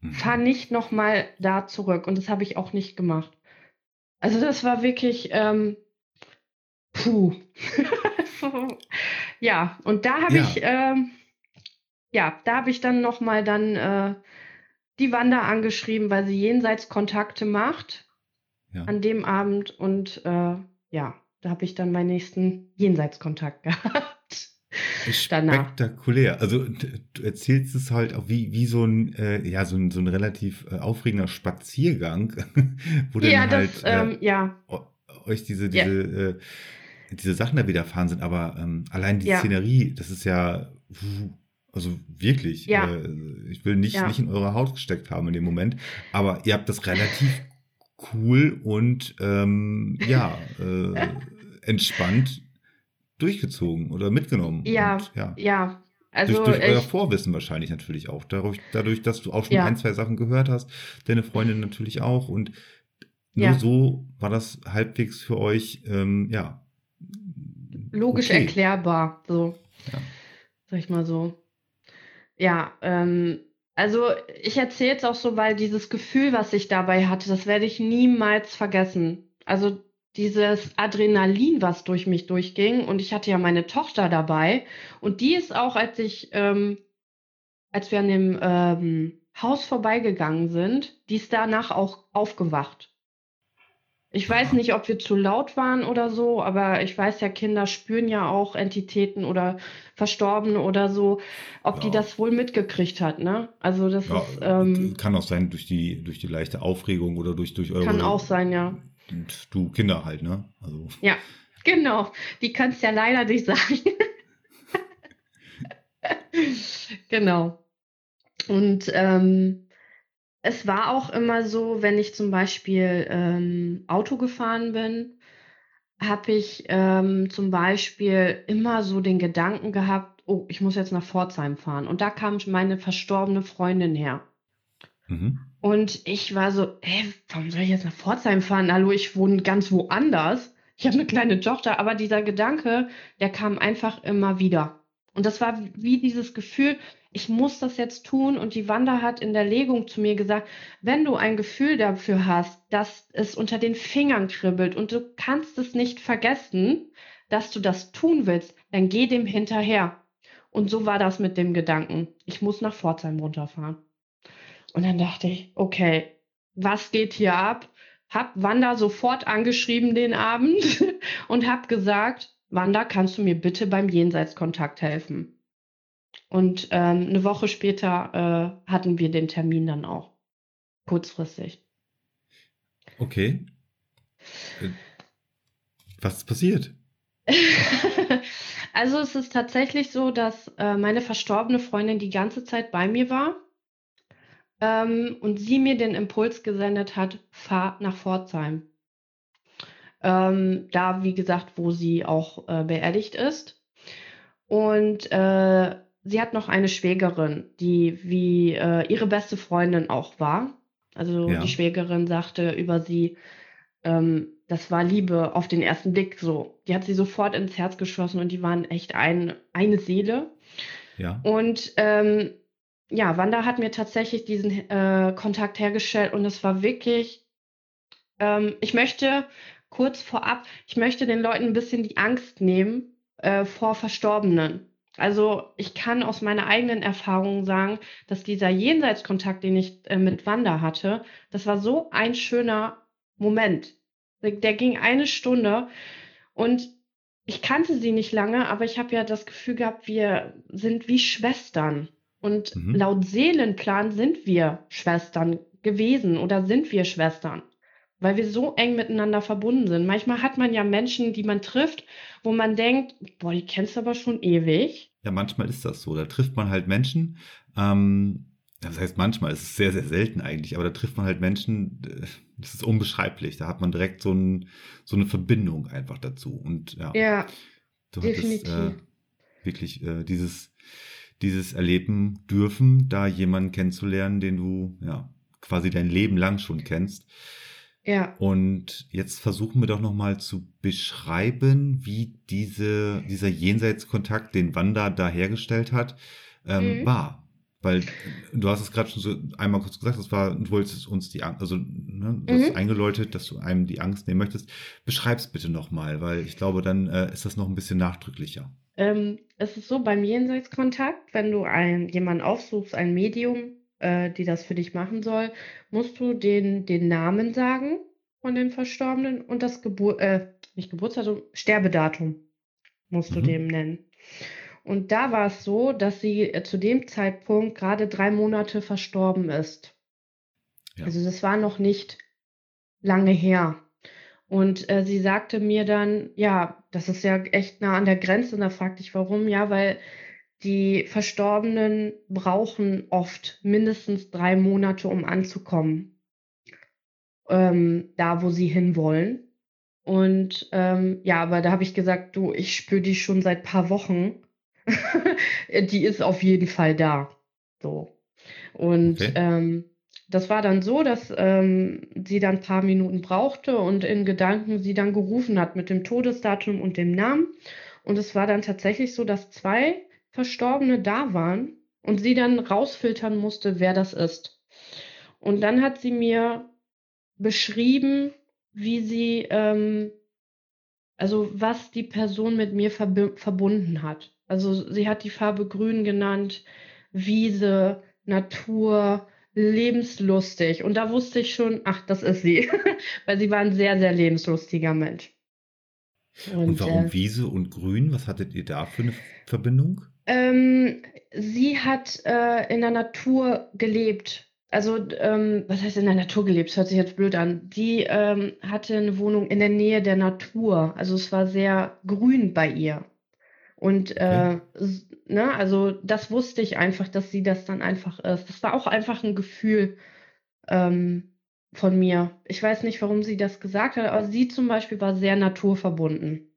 [0.00, 0.12] Mhm.
[0.14, 2.06] Fahr nicht nochmal da zurück.
[2.06, 3.30] Und das habe ich auch nicht gemacht.
[4.18, 5.76] Also das war wirklich, ähm,
[7.02, 7.34] puh.
[9.40, 10.42] ja, und da habe ja.
[10.42, 11.10] ich, ähm,
[12.12, 14.14] ja, da habe ich dann nochmal dann äh,
[14.98, 18.06] die Wanda angeschrieben, weil sie Jenseitskontakte macht
[18.72, 18.84] ja.
[18.84, 20.56] an dem Abend und äh,
[20.90, 24.10] ja, da habe ich dann meinen nächsten Jenseitskontakt gehabt.
[25.10, 26.40] Spektakulär.
[26.40, 29.98] Also du erzählst es halt auch wie, wie so ein, äh, ja, so ein, so
[29.98, 32.34] ein relativ äh, aufregender Spaziergang,
[33.12, 34.62] wo ja, dann halt das, ähm, äh, ja.
[35.24, 36.34] euch diese, diese, ja.
[37.12, 38.22] Diese Sachen da widerfahren sind.
[38.22, 39.38] Aber ähm, allein die ja.
[39.38, 40.70] Szenerie, das ist ja,
[41.72, 42.66] Also wirklich.
[42.66, 42.88] Ja.
[42.94, 43.08] Äh,
[43.50, 44.06] ich will nicht, Ja.
[44.08, 45.76] nicht in eure Haut gesteckt haben in dem Moment.
[46.12, 47.42] Aber ihr habt das relativ
[48.14, 51.08] cool und ähm, ja, äh,
[51.62, 52.42] entspannt
[53.18, 54.64] durchgezogen oder mitgenommen.
[54.64, 55.34] Ja, Und, ja.
[55.36, 58.24] Ja, also durch, durch euer Vorwissen wahrscheinlich natürlich auch.
[58.24, 59.66] Dadurch, dadurch, dass du auch schon Ja.
[59.66, 60.70] ein, zwei Sachen gehört hast,
[61.06, 62.28] deine Freundin natürlich auch.
[62.28, 62.52] Und
[63.34, 63.58] nur Ja.
[63.58, 66.66] so war das halbwegs für euch, ähm, ja.
[67.92, 68.42] Logisch okay.
[68.42, 69.54] erklärbar, so.
[69.92, 69.98] Ja.
[70.70, 71.34] Sag ich mal so.
[72.36, 73.40] Ja, ähm,
[73.74, 74.10] also
[74.42, 77.80] ich erzähle es auch so, weil dieses Gefühl, was ich dabei hatte, das werde ich
[77.80, 79.34] niemals vergessen.
[79.44, 79.82] Also
[80.16, 84.66] dieses Adrenalin, was durch mich durchging, und ich hatte ja meine Tochter dabei,
[85.00, 86.78] und die ist auch, als ich, ähm,
[87.72, 92.92] als wir an dem ähm, Haus vorbeigegangen sind, die ist danach auch aufgewacht.
[94.12, 97.68] Ich weiß nicht, ob wir zu laut waren oder so, aber ich weiß ja, Kinder
[97.68, 99.58] spüren ja auch Entitäten oder
[99.94, 101.20] Verstorbene oder so,
[101.62, 101.92] ob die Ja.
[101.92, 103.50] das wohl mitgekriegt hat, ne?
[103.60, 107.34] Also das Ja, ist, ähm, kann auch sein durch die, durch die leichte Aufregung oder
[107.34, 107.84] durch, durch eure.
[107.84, 108.76] kann auch sein, ja.
[109.12, 110.44] Und du Kinder halt, ne?
[110.60, 110.88] Also.
[111.00, 111.16] Ja,
[111.64, 112.10] genau.
[112.42, 113.78] Die kannst ja leider nicht sagen.
[117.08, 117.64] Genau.
[118.48, 119.66] Und ähm,
[120.42, 125.18] es war auch immer so, wenn ich zum Beispiel ähm, Auto gefahren bin,
[126.00, 131.02] habe ich ähm, zum Beispiel immer so den Gedanken gehabt, oh, ich muss jetzt nach
[131.02, 131.86] Pforzheim fahren.
[131.86, 134.22] Und da kam meine verstorbene Freundin her.
[135.08, 135.40] Mhm.
[135.60, 138.72] Und ich war so, ey, warum soll ich jetzt nach Pforzheim fahren?
[138.72, 140.54] Hallo, ich wohne ganz woanders.
[140.76, 142.88] Ich habe eine kleine Tochter, aber dieser Gedanke,
[143.20, 144.79] der kam einfach immer wieder.
[145.20, 146.78] Und das war wie dieses Gefühl,
[147.12, 148.38] ich muss das jetzt tun.
[148.38, 150.48] Und die Wanda hat in der Legung zu mir gesagt,
[150.80, 155.58] wenn du ein Gefühl dafür hast, dass es unter den Fingern kribbelt und du kannst
[155.58, 156.90] es nicht vergessen,
[157.28, 160.02] dass du das tun willst, dann geh dem hinterher.
[160.48, 163.76] Und so war das mit dem Gedanken, ich muss nach Pforzheim runterfahren.
[164.72, 166.16] Und dann dachte ich, okay,
[166.54, 167.68] was geht hier ab?
[168.08, 170.82] Hab Wanda sofort angeschrieben den Abend
[171.28, 175.40] und hab gesagt, Wanda, kannst du mir bitte beim Jenseitskontakt helfen?
[176.28, 180.12] Und ähm, eine Woche später äh, hatten wir den Termin dann auch.
[180.86, 181.64] Kurzfristig.
[182.98, 183.46] Okay.
[184.60, 184.70] Äh,
[186.00, 186.74] Was ist passiert?
[188.72, 193.08] also es ist tatsächlich so, dass äh, meine verstorbene Freundin die ganze Zeit bei mir
[193.10, 193.36] war
[194.60, 198.68] ähm, und sie mir den Impuls gesendet hat, fahr nach Pforzheim.
[200.02, 203.60] Ähm, da, wie gesagt, wo sie auch äh, beerdigt ist.
[204.46, 210.54] Und äh, sie hat noch eine Schwägerin, die wie äh, ihre beste Freundin auch war.
[210.94, 211.40] Also Ja.
[211.40, 213.16] die Schwägerin sagte über sie,
[213.84, 216.60] ähm, das war Liebe auf den ersten Blick so.
[216.66, 220.30] Die hat sie sofort ins Herz geschossen und die waren echt ein, eine Seele.
[220.98, 221.20] Ja.
[221.22, 222.32] Und ähm,
[222.90, 227.24] ja, Wanda hat mir tatsächlich diesen äh, Kontakt hergestellt und es war wirklich,
[228.18, 229.26] ähm, ich möchte
[229.70, 234.66] kurz vorab, ich möchte den Leuten ein bisschen die Angst nehmen äh, vor Verstorbenen.
[234.96, 240.26] Also ich kann aus meiner eigenen Erfahrung sagen, dass dieser Jenseitskontakt, den ich äh, mit
[240.26, 242.76] Wanda hatte, das war so ein schöner
[243.16, 243.74] Moment.
[244.22, 245.68] Der, der ging eine Stunde
[246.34, 246.68] und
[247.24, 250.98] ich kannte sie nicht lange, aber ich habe ja das Gefühl gehabt, wir sind wie
[250.98, 251.88] Schwestern.
[252.20, 252.74] Und Mhm.
[252.74, 257.42] laut Seelenplan sind wir Schwestern gewesen oder sind wir Schwestern,
[258.00, 259.86] weil wir so eng miteinander verbunden sind.
[259.86, 261.84] Manchmal hat man ja Menschen, die man trifft,
[262.22, 264.92] wo man denkt, boah, die kennst du aber schon ewig.
[265.04, 265.94] Ja, manchmal ist das so.
[265.94, 267.18] Da trifft man halt Menschen.
[267.56, 268.26] Ähm,
[268.60, 271.80] das heißt manchmal, es ist sehr, sehr selten eigentlich, aber da trifft man halt Menschen,
[271.86, 273.36] äh, das ist unbeschreiblich.
[273.36, 274.48] Da hat man direkt so, ein,
[274.84, 276.34] so eine Verbindung einfach dazu.
[276.34, 277.26] Und ja, Ja,
[277.92, 278.82] du hattest äh, definitiv.
[279.44, 280.52] wirklich äh, dieses,
[281.22, 285.08] dieses erleben dürfen, da jemanden kennenzulernen, den du ja
[285.40, 287.06] quasi dein Leben lang schon kennst.
[287.84, 288.14] Ja.
[288.18, 295.08] Und jetzt versuchen wir doch nochmal zu beschreiben, wie diese, dieser Jenseitskontakt, den Wanda da
[295.08, 295.96] hergestellt hat,
[296.46, 296.86] ähm, Mhm.
[296.86, 297.16] war.
[297.62, 297.82] Weil
[298.32, 301.22] du hast es gerade schon so einmal kurz gesagt, das war, du wolltest uns die
[301.22, 302.56] Angst, also ne, du hast Mhm.
[302.56, 304.48] eingeläutet, dass du einem die Angst nehmen möchtest.
[304.86, 308.50] Beschreib's bitte nochmal, weil ich glaube, dann äh, ist das noch ein bisschen nachdrücklicher.
[308.78, 314.24] Ähm, es ist so beim Jenseitskontakt, wenn du ein, jemanden aufsuchst, ein Medium, äh, die
[314.24, 315.32] das für dich machen soll,
[315.70, 317.78] musst du den, den Namen sagen
[318.20, 322.16] von dem Verstorbenen und das Gebur äh, nicht Geburtsdatum, Sterbedatum
[322.88, 323.24] musst du Mhm.
[323.24, 323.90] dem nennen.
[324.62, 329.30] Und da war es so, dass sie äh, zu dem Zeitpunkt gerade drei Monate verstorben
[329.30, 329.74] ist.
[330.76, 330.84] Ja.
[330.84, 331.98] Also das war noch nicht
[332.82, 333.62] lange her.
[334.28, 338.36] Und äh, sie sagte mir dann, ja, das ist ja echt nah an der Grenze.
[338.36, 339.26] Und da fragte ich, warum?
[339.28, 339.78] Ja, weil
[340.42, 346.00] die Verstorbenen brauchen oft mindestens drei Monate, um anzukommen,
[347.28, 349.28] ähm, da wo sie hinwollen.
[349.82, 353.70] Und ähm, ja, aber da habe ich gesagt, du, ich spüre die schon seit paar
[353.70, 354.22] Wochen.
[355.48, 357.10] die ist auf jeden Fall da.
[357.62, 357.88] So.
[358.52, 359.12] Und Okay.
[359.14, 359.64] ähm,
[360.08, 364.58] das war dann so, dass ähm, sie dann ein paar Minuten brauchte und in Gedanken
[364.58, 367.28] sie dann gerufen hat mit dem Todesdatum und dem Namen.
[367.84, 369.76] Und es war dann tatsächlich so, dass zwei
[370.12, 374.40] Verstorbene da waren und sie dann rausfiltern musste, wer das ist.
[375.18, 376.48] Und dann hat sie mir
[377.16, 378.12] beschrieben,
[378.52, 379.92] wie sie, ähm,
[380.96, 384.14] also was die Person mit mir verbi verbunden hat.
[384.26, 386.44] Also sie hat die Farbe Grün genannt,
[386.92, 390.64] Wiese, Natur, lebenslustig.
[390.64, 392.48] Und da wusste ich schon, ach, das ist sie.
[393.06, 395.14] Weil sie war ein sehr, sehr lebenslustiger Mensch.
[396.32, 397.92] Und Und warum äh, Wiese und Grün?
[397.92, 398.94] Was hattet ihr da für eine
[399.26, 399.82] Verbindung?
[400.10, 400.82] Ähm,
[401.12, 404.28] sie hat äh, in der Natur gelebt.
[404.50, 406.50] Also, ähm, was heißt in der Natur gelebt?
[406.50, 407.48] Das hört sich jetzt blöd an.
[407.54, 410.74] Sie ähm, hatte eine Wohnung in der Nähe der Natur.
[410.76, 412.84] Also es war sehr grün bei ihr.
[413.56, 414.32] Und Okay.
[414.32, 414.40] äh,
[415.06, 418.28] ne, also das wusste ich einfach, dass sie das dann einfach ist.
[418.28, 419.76] Das war auch einfach ein Gefühl
[420.48, 421.14] ähm,
[421.54, 422.12] von mir.
[422.26, 426.29] Ich weiß nicht, warum sie das gesagt hat, aber sie zum Beispiel war sehr naturverbunden.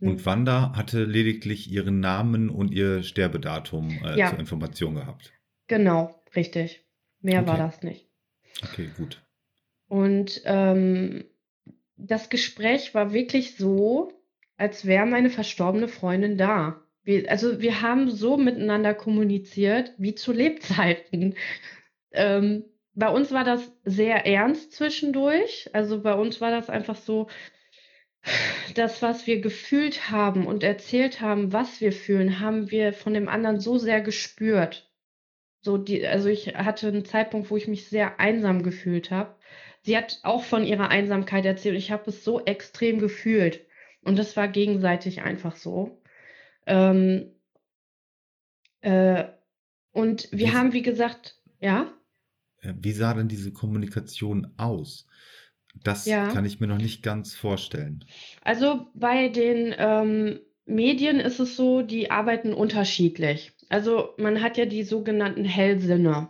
[0.00, 4.30] Und Wanda hatte lediglich ihren Namen und ihr Sterbedatum äh, Ja.
[4.30, 5.32] zur Information gehabt.
[5.66, 6.84] Genau, richtig.
[7.20, 7.62] Mehr war Okay.
[7.66, 8.08] das nicht.
[8.62, 9.22] Okay, gut.
[9.88, 11.24] Und ähm,
[11.96, 14.12] das Gespräch war wirklich so,
[14.56, 16.80] als wäre meine verstorbene Freundin da.
[17.02, 21.34] Wir, also wir haben so miteinander kommuniziert wie zu Lebzeiten.
[22.16, 22.62] Ähm,
[22.94, 25.68] bei uns war das sehr ernst zwischendurch.
[25.72, 27.26] Also bei uns war das einfach so,
[28.74, 33.28] das, was wir gefühlt haben und erzählt haben, was wir fühlen, haben wir von dem
[33.28, 34.90] anderen so sehr gespürt.
[35.60, 39.36] So die, also ich hatte einen Zeitpunkt, wo ich mich sehr einsam gefühlt habe.
[39.82, 41.76] Sie hat auch von ihrer Einsamkeit erzählt.
[41.76, 43.66] Ich habe es so extrem gefühlt.
[44.02, 46.02] Und das war gegenseitig einfach so.
[46.66, 47.30] Ähm,
[48.80, 49.24] äh,
[49.92, 51.92] und wir Wie- haben, wie gesagt, ja,
[52.60, 55.06] Äh, Wie sah denn diese Kommunikation aus?
[55.82, 56.28] Das Ja.
[56.28, 58.04] kann ich mir noch nicht ganz vorstellen.
[58.42, 63.52] Also bei den ähm, Medien ist es so, die arbeiten unterschiedlich.
[63.68, 66.28] Also man hat ja die sogenannten Hellsinne.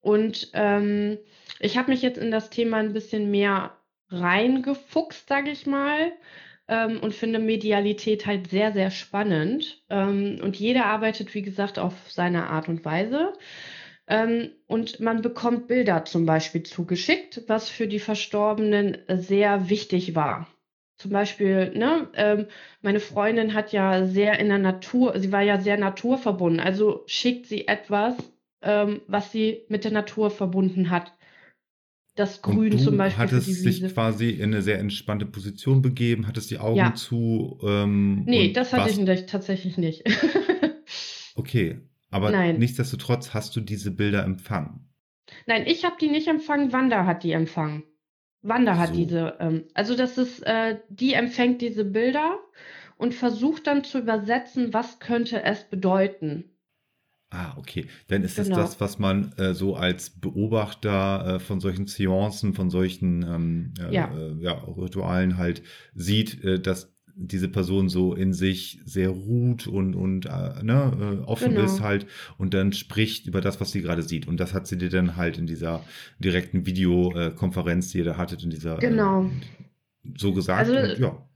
[0.00, 1.18] Und ähm,
[1.60, 3.72] ich habe mich jetzt in das Thema ein bisschen mehr
[4.10, 6.12] reingefuchst, sage ich mal,
[6.68, 9.82] ähm, und finde Medialität halt sehr, sehr spannend.
[9.88, 13.32] Ähm, und jeder arbeitet, wie gesagt, auf seine Art und Weise.
[14.06, 20.46] Ähm, und man bekommt Bilder zum Beispiel zugeschickt, was für die Verstorbenen sehr wichtig war.
[20.98, 22.46] Zum Beispiel, ne, ähm,
[22.82, 27.46] meine Freundin hat ja sehr in der Natur, sie war ja sehr naturverbunden, also schickt
[27.46, 28.14] sie etwas,
[28.62, 31.12] ähm, was sie mit der Natur verbunden hat.
[32.14, 33.88] Das Und Grün du zum Beispiel für hattest dich Wiese.
[33.92, 36.94] quasi in eine sehr entspannte Position begeben, hattest die Augen Ja.
[36.94, 37.58] zu.
[37.64, 40.04] Ähm, Nee, und das hatte warst- ich nicht, tatsächlich nicht.
[41.36, 41.80] Okay,
[42.14, 42.58] aber Nein.
[42.58, 44.88] nichtsdestotrotz hast du diese Bilder empfangen.
[45.46, 47.82] Nein, ich habe die nicht empfangen, Wanda hat die empfangen.
[48.42, 48.94] Wanda hat So.
[48.94, 52.38] diese, ähm, also das ist, äh, die empfängt diese Bilder
[52.98, 56.50] und versucht dann zu übersetzen, was könnte es bedeuten.
[57.30, 57.86] Ah, okay.
[58.06, 58.60] Dann ist es Genau.
[58.60, 63.92] das, was man äh, so als Beobachter äh, von solchen Seancen, von solchen ähm, äh,
[63.92, 64.14] Ja.
[64.14, 65.62] äh, ja, Ritualen halt
[65.94, 71.24] sieht, äh, dass diese Person so in sich sehr ruht und, und äh, ne, äh,
[71.24, 71.64] offen Genau.
[71.64, 72.06] ist halt
[72.38, 74.26] und dann spricht über das, was sie gerade sieht.
[74.26, 75.84] Und das hat sie dir dann halt in dieser
[76.18, 79.24] direkten Videokonferenz, die ihr da hattet, in dieser Genau.
[79.24, 79.28] äh,
[80.16, 80.68] so gesagt.
[80.68, 81.28] Also, und, ja.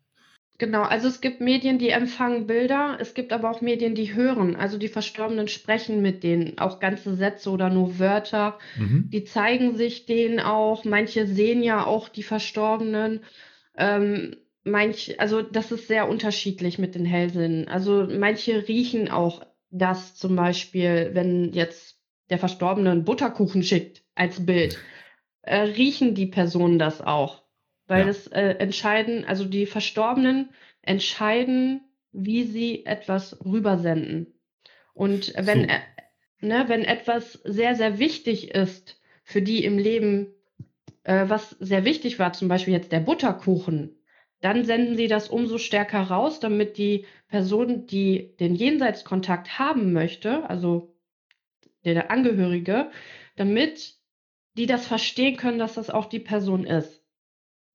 [0.60, 4.56] Genau, also es gibt Medien, die empfangen Bilder, es gibt aber auch Medien, die hören.
[4.56, 8.58] Also die Verstorbenen sprechen mit denen, auch ganze Sätze oder nur Wörter.
[8.76, 9.08] Mhm.
[9.10, 10.84] Die zeigen sich denen auch.
[10.84, 13.20] Manche sehen ja auch die Verstorbenen.
[13.76, 14.34] Ähm,
[14.70, 17.68] manch, also das ist sehr unterschiedlich mit den Hellsinnen.
[17.68, 21.98] Also manche riechen auch das zum Beispiel, wenn jetzt
[22.30, 24.78] der Verstorbene einen Butterkuchen schickt als Bild,
[25.42, 27.42] äh, riechen die Personen das auch.
[27.86, 28.06] Weil Ja.
[28.06, 30.50] das äh, entscheiden, also die Verstorbenen
[30.82, 34.34] entscheiden, wie sie etwas rübersenden.
[34.94, 35.68] Und wenn, So.
[35.68, 35.80] äh,
[36.40, 40.34] ne, wenn etwas sehr, sehr wichtig ist für die im Leben,
[41.04, 43.97] äh, was sehr wichtig war, zum Beispiel jetzt der Butterkuchen,
[44.40, 50.48] dann senden sie das umso stärker raus, damit die Person, die den Jenseitskontakt haben möchte,
[50.48, 50.94] also
[51.84, 52.90] der Angehörige,
[53.36, 53.96] damit
[54.56, 56.97] die das verstehen können, dass das auch die Person ist.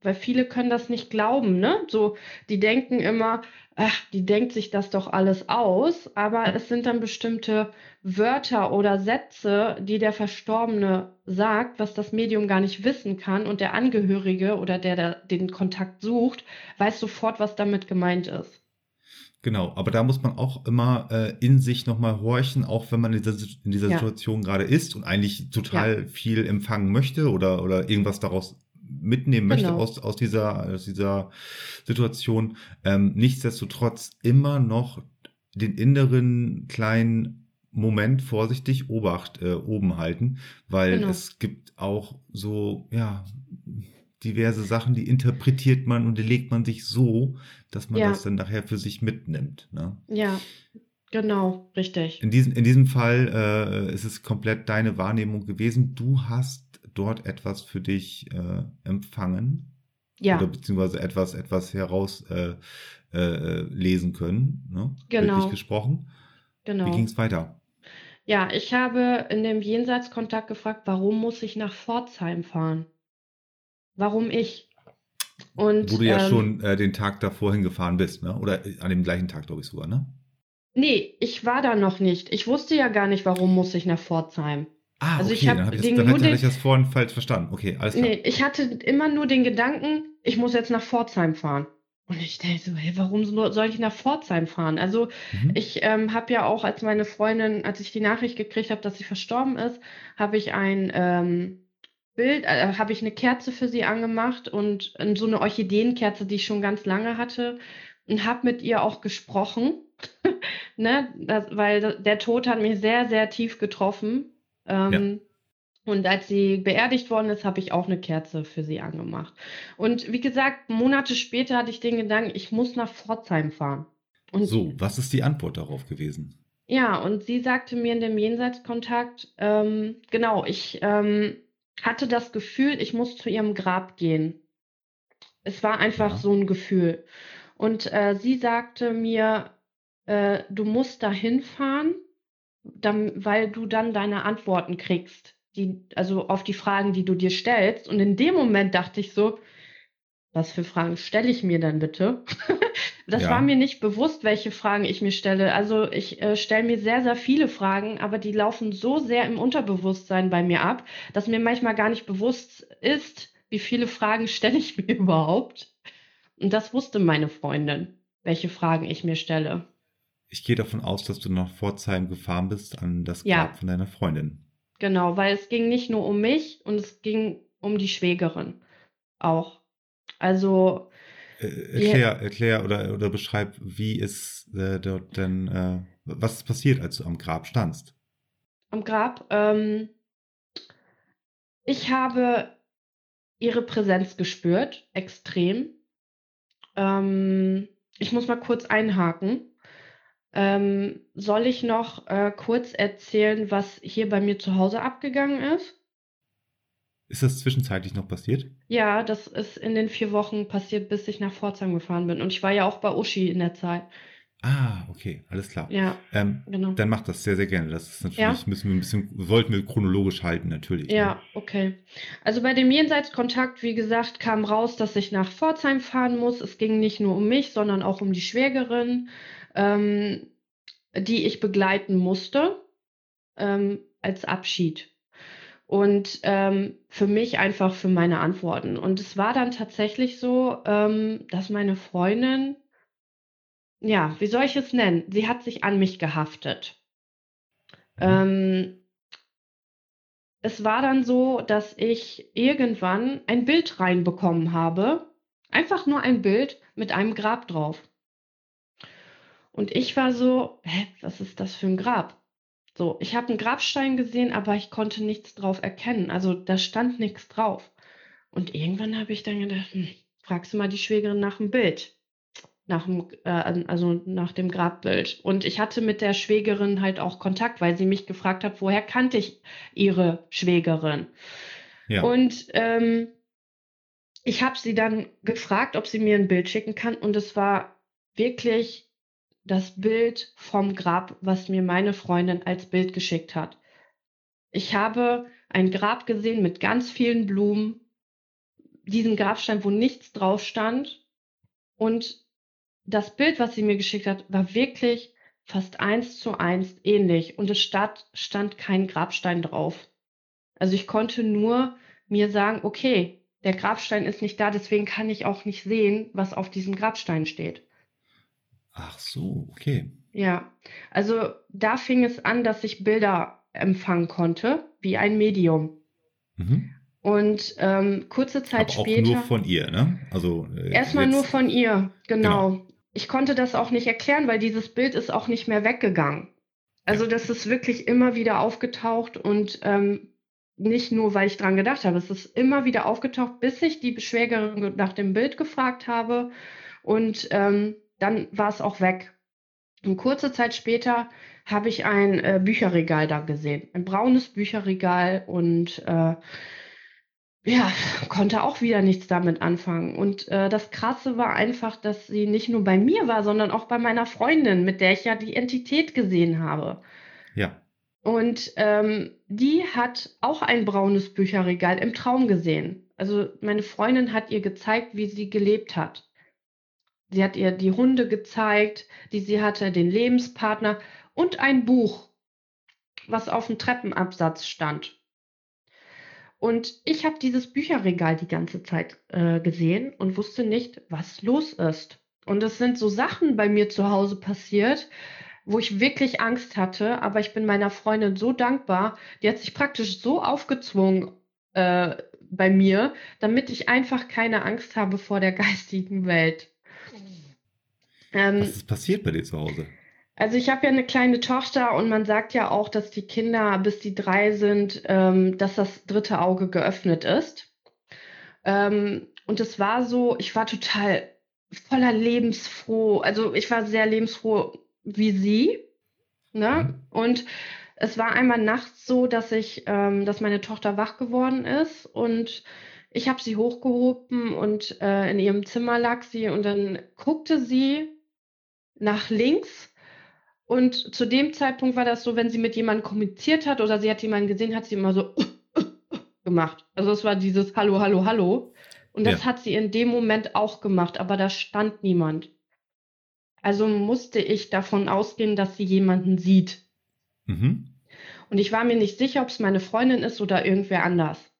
[0.04, 1.78] Weil viele können das nicht glauben, ne?
[1.88, 2.16] So,
[2.50, 3.42] die denken immer,
[3.76, 7.72] ach, die denkt sich das doch alles aus, aber es sind dann bestimmte
[8.04, 13.62] Wörter oder Sätze, die der Verstorbene sagt, was das Medium gar nicht wissen kann und
[13.62, 16.44] der Angehörige oder der, der den Kontakt sucht,
[16.78, 18.64] weiß sofort, was damit gemeint ist.
[19.44, 23.12] Genau, aber da muss man auch immer äh, in sich nochmal horchen, auch wenn man
[23.12, 23.98] in dieser, in dieser ja.
[23.98, 26.08] Situation gerade ist und eigentlich total ja.
[26.08, 28.56] viel empfangen möchte oder, oder irgendwas daraus
[28.88, 29.80] mitnehmen möchte genau.
[29.80, 31.30] aus, aus, dieser, aus dieser
[31.86, 32.58] Situation.
[32.84, 35.04] Ähm, nichtsdestotrotz immer noch
[35.56, 41.10] den inneren kleinen Moment vorsichtig Obacht äh, oben halten, weil genau.
[41.10, 43.26] es gibt auch so, ja,
[44.24, 47.38] diverse Sachen, die interpretiert man und die legt man sich so,
[47.72, 48.10] dass man ja.
[48.10, 49.68] das dann nachher für sich mitnimmt.
[49.72, 49.98] Ne?
[50.08, 50.40] Ja,
[51.12, 52.22] genau, richtig.
[52.22, 55.96] In diesem, in diesem Fall äh, ist es komplett deine Wahrnehmung gewesen.
[55.96, 56.63] Du hast
[56.94, 59.72] dort etwas für dich äh, empfangen.
[60.20, 60.38] Ja.
[60.38, 62.58] Oder beziehungsweise etwas, etwas herauslesen
[63.14, 64.70] äh, äh, lesen können.
[64.72, 64.96] Ne?
[65.10, 65.36] Genau.
[65.36, 66.08] Wirklich gesprochen.
[66.64, 66.86] Genau.
[66.86, 67.60] Wie ging es weiter?
[68.26, 72.86] Ja, ich habe in dem Jenseitskontakt gefragt, warum muss ich nach Pforzheim fahren?
[73.96, 74.70] Warum ich?
[75.56, 78.38] Und, Wo du ja ähm, schon äh, den Tag davor hingefahren bist, ne?
[78.40, 80.06] Oder an dem gleichen Tag, glaube ich sogar, ne?
[80.74, 82.34] Nee, ich war da noch nicht.
[82.34, 84.68] Ich wusste ja gar nicht, warum muss ich nach Pforzheim.
[85.04, 87.54] Ah, also okay, ich dann habe ich, dann hatte ich das vorhin falsch verstanden.
[87.54, 88.08] Okay, alles klar.
[88.08, 91.68] Nee, ich hatte immer nur den Gedanken, ich muss jetzt nach Pforzheim fahren.
[92.08, 94.78] Und ich dachte so, hey, warum soll ich nach Pforzheim fahren?
[94.78, 95.52] Also mhm.
[95.56, 98.98] ich ähm, habe ja auch, als meine Freundin, als ich die Nachricht gekriegt habe, dass
[98.98, 99.80] sie verstorben ist,
[100.16, 101.66] habe ich ein ähm,
[102.16, 106.36] Bild, äh, habe ich eine Kerze für sie angemacht und äh, so eine Orchideenkerze, die
[106.36, 107.60] ich schon ganz lange hatte
[108.08, 109.74] und habe mit ihr auch gesprochen,
[110.78, 114.33] ne, das, weil der Tod hat mich sehr, sehr tief getroffen
[114.68, 115.20] ähm, ja.
[115.86, 119.34] Und als sie beerdigt worden ist, habe ich auch eine Kerze für sie angemacht.
[119.76, 123.86] Und wie gesagt, Monate später hatte ich den Gedanken, ich muss nach Pforzheim fahren.
[124.32, 126.40] Und so, was ist die Antwort darauf gewesen?
[126.68, 131.36] Ja, und sie sagte mir in dem Jenseitskontakt, ähm, genau, ich ähm,
[131.82, 134.40] hatte das Gefühl, ich muss zu ihrem Grab gehen.
[135.44, 136.18] Es war einfach ja.
[136.18, 137.04] so ein Gefühl.
[137.56, 139.52] Und äh, sie sagte mir,
[140.06, 141.94] äh, du musst da hinfahren
[142.64, 147.30] dann, weil du dann deine Antworten kriegst, die, also auf die Fragen, die du dir
[147.30, 147.88] stellst.
[147.88, 149.40] Und in dem Moment dachte ich so,
[150.32, 152.24] was für Fragen stelle ich mir denn bitte?
[153.08, 153.30] das ja.
[153.30, 155.54] war mir nicht bewusst, welche Fragen ich mir stelle.
[155.54, 159.38] Also ich äh, stelle mir sehr, sehr viele Fragen, aber die laufen so sehr im
[159.38, 164.58] Unterbewusstsein bei mir ab, dass mir manchmal gar nicht bewusst ist, wie viele Fragen stelle
[164.58, 165.72] ich mir überhaupt.
[166.38, 169.68] Und das wusste meine Freundin, welche Fragen ich mir stelle.
[170.34, 173.54] Ich gehe davon aus, dass du nach Pforzheim gefahren bist an das Grab ja.
[173.54, 174.40] von deiner Freundin.
[174.80, 178.60] Genau, weil es ging nicht nur um mich und es ging um die Schwägerin
[179.20, 179.62] auch.
[180.18, 180.90] Also
[181.40, 186.82] äh, erklär, erklär oder, oder beschreib, wie ist äh, dort denn, äh, was ist passiert,
[186.82, 187.96] als du am Grab standst?
[188.72, 189.90] Am Grab, ähm,
[191.64, 192.58] ich habe
[193.38, 195.76] ihre Präsenz gespürt, extrem.
[196.76, 197.68] Ähm,
[198.00, 199.53] ich muss mal kurz einhaken.
[200.34, 205.76] Ähm, soll ich noch äh, kurz erzählen, was hier bei mir zu Hause abgegangen ist?
[207.08, 208.48] Ist das zwischenzeitlich noch passiert?
[208.68, 212.22] Ja, das ist in den vier Wochen passiert, bis ich nach Pforzheim gefahren bin.
[212.22, 213.84] Und ich war ja auch bei Uschi in der Zeit.
[214.46, 215.68] Ah, okay, alles klar.
[215.70, 216.74] Ja, ähm, genau.
[216.74, 217.70] Dann macht das sehr, sehr gerne.
[217.70, 218.36] Das ist natürlich, ja?
[218.46, 220.92] müssen wir ein bisschen, sollten wir chronologisch halten, natürlich.
[220.92, 221.22] Ja, ne?
[221.34, 221.76] okay.
[222.26, 226.42] Also bei dem Jenseitskontakt, wie gesagt, kam raus, dass ich nach Pforzheim fahren muss.
[226.42, 229.08] Es ging nicht nur um mich, sondern auch um die Schwägerin
[229.56, 230.32] ähm,
[230.96, 232.64] die ich begleiten musste
[233.38, 234.90] ähm, als Abschied.
[235.66, 238.78] Und ähm, für mich einfach für meine Antworten.
[238.78, 242.58] Und es war dann tatsächlich so, ähm, dass meine Freundin,
[243.80, 245.06] ja, wie soll ich es nennen?
[245.10, 246.80] Sie hat sich an mich gehaftet.
[247.98, 248.02] Mhm.
[248.02, 248.84] Ähm,
[250.42, 255.10] es war dann so, dass ich irgendwann ein Bild reinbekommen habe.
[255.50, 257.82] Einfach nur ein Bild mit einem Grab drauf.
[259.54, 262.20] Und ich war so, hä, was ist das für ein Grab?
[262.76, 266.10] So, ich habe einen Grabstein gesehen, aber ich konnte nichts drauf erkennen.
[266.10, 267.72] Also da stand nichts drauf.
[268.32, 269.90] Und irgendwann habe ich dann gedacht, hm,
[270.24, 271.96] fragst du mal die Schwägerin nach dem Bild.
[272.66, 275.20] Nach dem, äh, also nach dem Grabbild.
[275.22, 278.82] Und ich hatte mit der Schwägerin halt auch Kontakt, weil sie mich gefragt hat, woher
[278.82, 279.40] kannte ich
[279.76, 281.06] ihre Schwägerin.
[281.88, 282.02] Ja.
[282.02, 283.10] Und ähm,
[284.24, 286.96] ich habe sie dann gefragt, ob sie mir ein Bild schicken kann.
[286.96, 287.80] Und es war
[288.16, 288.90] wirklich
[289.46, 293.58] das Bild vom Grab, was mir meine Freundin als Bild geschickt hat.
[294.52, 297.82] Ich habe ein Grab gesehen mit ganz vielen Blumen,
[298.86, 301.06] diesen Grabstein, wo nichts drauf stand.
[301.76, 302.26] Und
[302.86, 305.14] das Bild, was sie mir geschickt hat, war wirklich
[305.44, 307.38] fast eins zu eins ähnlich.
[307.38, 309.90] Und es stand, stand kein Grabstein drauf.
[310.56, 311.76] Also ich konnte nur
[312.08, 316.34] mir sagen, okay, der Grabstein ist nicht da, deswegen kann ich auch nicht sehen, was
[316.34, 317.68] auf diesem Grabstein steht.
[318.74, 319.92] Ach so, okay.
[320.12, 320.52] Ja,
[320.92, 325.78] also da fing es an, dass ich Bilder empfangen konnte, wie ein Medium.
[326.38, 326.72] Mhm.
[327.02, 329.02] Und ähm, kurze Zeit Aber auch später.
[329.02, 330.00] nur von ihr, ne?
[330.12, 332.52] Also äh, erstmal nur von ihr, genau.
[332.52, 332.68] genau.
[332.94, 336.30] Ich konnte das auch nicht erklären, weil dieses Bild ist auch nicht mehr weggegangen.
[336.86, 340.14] Also das ist wirklich immer wieder aufgetaucht und ähm,
[340.58, 344.00] nicht nur, weil ich dran gedacht habe, es ist immer wieder aufgetaucht, bis ich die
[344.00, 346.32] Schwägerin nach dem Bild gefragt habe
[346.84, 349.14] und ähm, dann war es auch weg.
[349.86, 351.10] Und kurze Zeit später
[351.46, 356.16] habe ich ein äh, Bücherregal da gesehen, ein braunes Bücherregal und äh,
[357.46, 357.72] ja,
[358.10, 359.96] konnte auch wieder nichts damit anfangen.
[359.98, 363.66] Und äh, das Krasse war einfach, dass sie nicht nur bei mir war, sondern auch
[363.66, 366.82] bei meiner Freundin, mit der ich ja die Entität gesehen habe.
[367.36, 367.62] Ja.
[368.02, 372.90] Und ähm, die hat auch ein braunes Bücherregal im Traum gesehen.
[372.98, 376.10] Also meine Freundin hat ihr gezeigt, wie sie gelebt hat.
[377.14, 380.80] Sie hat ihr die Hunde gezeigt, die sie hatte, den Lebenspartner
[381.14, 382.10] und ein Buch,
[383.08, 385.00] was auf dem Treppenabsatz stand.
[386.40, 391.54] Und ich habe dieses Bücherregal die ganze Zeit äh, gesehen und wusste nicht, was los
[391.54, 392.00] ist.
[392.26, 394.90] Und es sind so Sachen bei mir zu Hause passiert,
[395.46, 398.98] wo ich wirklich Angst hatte, aber ich bin meiner Freundin so dankbar.
[399.22, 401.12] Die hat sich praktisch so aufgezwungen
[401.54, 406.53] äh, bei mir, damit ich einfach keine Angst habe vor der geistigen Welt.
[408.14, 409.68] Ähm, Was passiert bei dir zu Hause?
[410.16, 413.58] Also ich habe ja eine kleine Tochter und man sagt ja auch, dass die Kinder,
[413.58, 417.52] bis die drei sind, ähm, dass das dritte Auge geöffnet ist.
[418.46, 421.10] Ähm, und es war so, ich war total
[421.70, 425.60] voller lebensfroh, also ich war sehr lebensfroh wie sie.
[426.34, 426.50] Ne?
[426.70, 426.76] Mhm.
[426.90, 427.26] Und
[427.76, 432.44] es war einmal nachts so, dass ich, ähm, dass meine Tochter wach geworden ist und
[432.94, 437.90] ich habe sie hochgehoben und äh, in ihrem Zimmer lag sie und dann guckte sie
[438.76, 439.74] nach links
[440.46, 443.90] und zu dem Zeitpunkt war das so, wenn sie mit jemandem kommuniziert hat oder sie
[443.90, 445.16] hat jemanden gesehen, hat sie immer so
[446.24, 446.66] gemacht.
[446.76, 448.54] Also es war dieses Hallo, Hallo, Hallo.
[448.92, 449.26] Und das ja.
[449.26, 452.30] hat sie in dem Moment auch gemacht, aber da stand niemand.
[453.42, 456.64] Also musste ich davon ausgehen, dass sie jemanden sieht.
[457.26, 457.74] Mhm.
[458.30, 461.33] Und ich war mir nicht sicher, ob es meine Freundin ist oder irgendwer anders.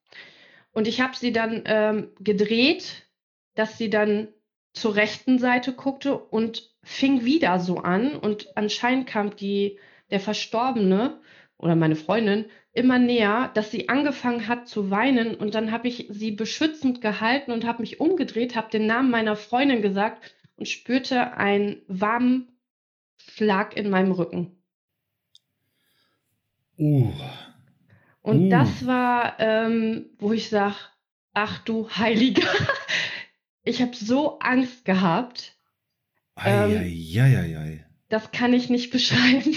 [0.74, 3.06] Und ich habe sie dann ähm, gedreht,
[3.54, 4.28] dass sie dann
[4.72, 8.16] zur rechten Seite guckte und fing wieder so an.
[8.16, 9.78] Und anscheinend kam die,
[10.10, 11.20] der Verstorbene
[11.56, 15.36] oder meine Freundin immer näher, dass sie angefangen hat zu weinen.
[15.36, 19.36] Und dann habe ich sie beschützend gehalten und habe mich umgedreht, habe den Namen meiner
[19.36, 22.48] Freundin gesagt und spürte einen warmen
[23.16, 24.60] Schlag in meinem Rücken.
[26.76, 27.12] Uh.
[28.24, 28.48] Und uh.
[28.48, 30.76] das war, ähm, wo ich sage,
[31.34, 32.48] ach du Heiliger,
[33.64, 35.58] ich habe so Angst gehabt.
[36.34, 37.72] Eieieiei.
[37.72, 39.54] Ähm, das kann ich nicht beschreiben.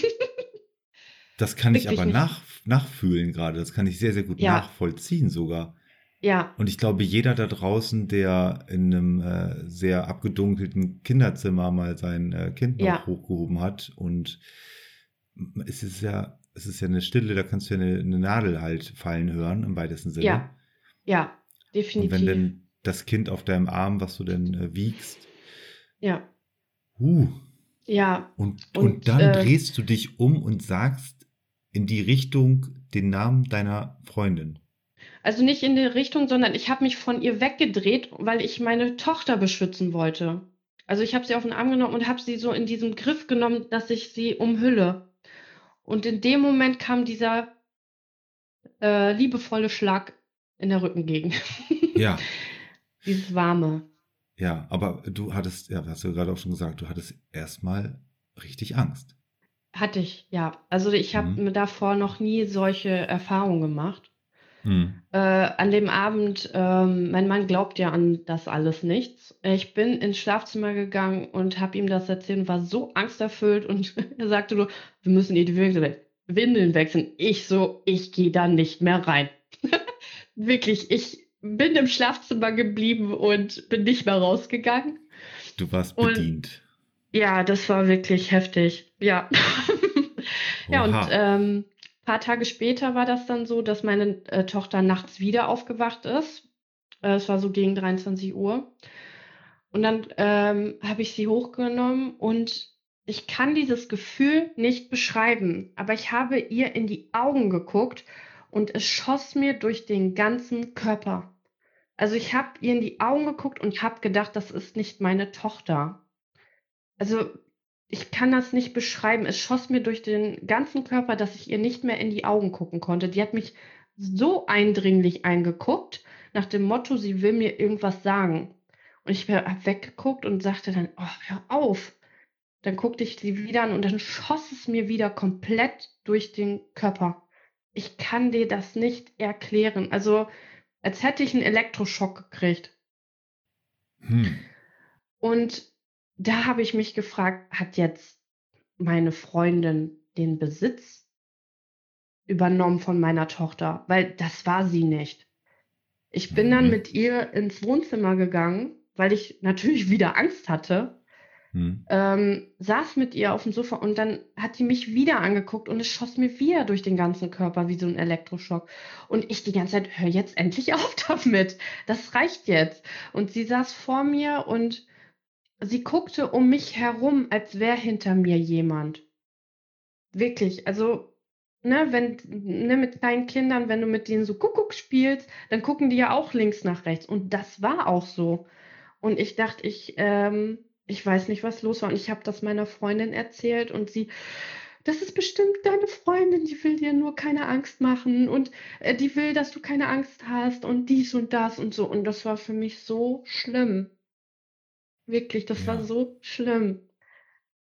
[1.38, 3.58] das kann ich aber nach, nachfühlen gerade.
[3.58, 4.58] Das kann ich sehr, sehr gut ja.
[4.58, 5.78] nachvollziehen sogar.
[6.20, 6.54] Ja.
[6.58, 12.34] Und ich glaube, jeder da draußen, der in einem äh, sehr abgedunkelten Kinderzimmer mal sein
[12.34, 13.06] äh, Kind noch ja.
[13.06, 14.42] hochgehoben hat und
[15.66, 18.62] es ist ja, es ist ja eine Stille, da kannst du ja eine, eine Nadel
[18.62, 20.26] halt fallen hören, im weitesten Sinne.
[20.26, 20.56] Ja,
[21.06, 21.38] ja,
[21.74, 22.12] definitiv.
[22.12, 25.20] Und wenn denn das Kind auf deinem Arm, was du denn äh, wiegst.
[26.00, 26.28] Ja.
[27.00, 27.28] Uh.
[27.86, 28.34] Ja.
[28.38, 31.28] Und, und, und dann äh, drehst du dich um und sagst
[31.72, 34.60] in die Richtung den Namen deiner Freundin.
[35.22, 38.96] Also nicht in die Richtung, sondern ich habe mich von ihr weggedreht, weil ich meine
[38.98, 40.42] Tochter beschützen wollte.
[40.88, 43.28] Also ich habe sie auf den Arm genommen und habe sie so in diesem Griff
[43.28, 45.07] genommen, dass ich sie umhülle.
[45.88, 47.48] Und in dem Moment kam dieser
[48.82, 50.14] äh, liebevolle Schlag
[50.58, 51.34] in der Rückengegend.
[51.96, 52.20] Ja.
[53.08, 53.90] Dieses Warme.
[54.38, 58.00] Ja, aber du hattest, ja, hast du gerade auch schon gesagt, du hattest erstmal
[58.44, 59.16] richtig Angst.
[59.74, 60.64] Hatte ich, ja.
[60.70, 61.54] Also ich habe mhm.
[61.54, 64.12] davor noch nie solche Erfahrungen gemacht.
[64.68, 64.94] Hm.
[65.14, 69.40] Äh, an dem Abend, ähm, mein Mann glaubt ja an das alles nichts.
[69.42, 73.96] Ich bin ins Schlafzimmer gegangen und habe ihm das erzählt und war so angsterfüllt und
[74.18, 74.68] er sagte nur,
[75.02, 77.14] wir müssen die Windeln wechseln.
[77.18, 79.30] Ich so, ich gehe da nicht mehr rein.
[80.36, 85.00] Wirklich, ich bin im Schlafzimmer geblieben und bin nicht mehr rausgegangen.
[85.56, 86.18] Du warst bedient.
[86.18, 86.62] Und,
[87.14, 88.94] ja, das war wirklich heftig.
[89.00, 89.30] Ja.
[90.70, 91.66] ja, und ähm,
[92.08, 96.48] paar Tage später war das dann so, dass meine äh, Tochter nachts wieder aufgewacht ist.
[97.02, 98.74] Äh, es war so gegen 23 Uhr.
[99.72, 102.70] Und dann ähm, habe ich sie hochgenommen und
[103.06, 108.06] ich kann dieses Gefühl nicht beschreiben, aber ich habe ihr in die Augen geguckt
[108.52, 111.36] und es schoss mir durch den ganzen Körper.
[111.98, 115.34] Also ich habe ihr in die Augen geguckt und habe gedacht, das ist nicht meine
[115.34, 116.06] Tochter.
[116.98, 117.30] Also
[117.90, 119.26] ich kann das nicht beschreiben.
[119.26, 122.52] Es schoss mir durch den ganzen Körper, dass ich ihr nicht mehr in die Augen
[122.52, 123.08] gucken konnte.
[123.08, 123.54] Die hat mich
[123.96, 128.54] so eindringlich eingeguckt, nach dem Motto, sie will mir irgendwas sagen.
[129.04, 131.96] Und ich habe weggeguckt und sagte dann, oh, hör auf.
[132.62, 136.60] Dann guckte ich sie wieder an und dann schoss es mir wieder komplett durch den
[136.74, 137.28] Körper.
[137.74, 139.92] Ich kann dir das nicht erklären.
[139.92, 140.28] Also,
[140.82, 142.76] als hätte ich einen Elektroschock gekriegt.
[144.02, 144.40] Hm.
[145.20, 145.72] Und
[146.18, 148.20] da habe ich mich gefragt, hat jetzt
[148.78, 151.08] meine Freundin den Besitz
[152.26, 153.86] übernommen von meiner Tochter?
[153.88, 155.28] Weil das war sie nicht.
[156.10, 156.72] Ich bin dann mhm.
[156.72, 161.02] mit ihr ins Wohnzimmer gegangen, weil ich natürlich wieder Angst hatte.
[161.54, 161.86] Hm.
[161.90, 165.80] Ähm, saß mit ihr auf dem Sofa und dann hat die mich wieder angeguckt und
[165.80, 168.68] es schoss mir wieder durch den ganzen Körper wie so ein Elektroschock.
[169.08, 171.58] Und ich die ganze Zeit, hör jetzt endlich auf damit.
[171.86, 172.84] Das reicht jetzt.
[173.14, 174.86] Und sie saß vor mir und
[175.60, 179.04] sie guckte um mich herum, als wäre hinter mir jemand.
[180.12, 181.14] Wirklich, also,
[181.64, 185.90] ne, wenn, ne, mit kleinen Kindern, wenn du mit denen so Kuckuck spielst, dann gucken
[185.90, 187.06] die ja auch links nach rechts.
[187.06, 188.48] Und das war auch so.
[189.00, 191.90] Und ich dachte, ich, ähm, ich weiß nicht, was los war.
[191.90, 194.10] Und ich habe das meiner Freundin erzählt und sie,
[194.84, 199.16] das ist bestimmt deine Freundin, die will dir nur keine Angst machen und äh, die
[199.16, 201.86] will, dass du keine Angst hast und dies und das und so.
[201.90, 203.90] Und das war für mich so schlimm.
[205.08, 205.68] Wirklich, das ja.
[205.68, 206.82] war so schlimm.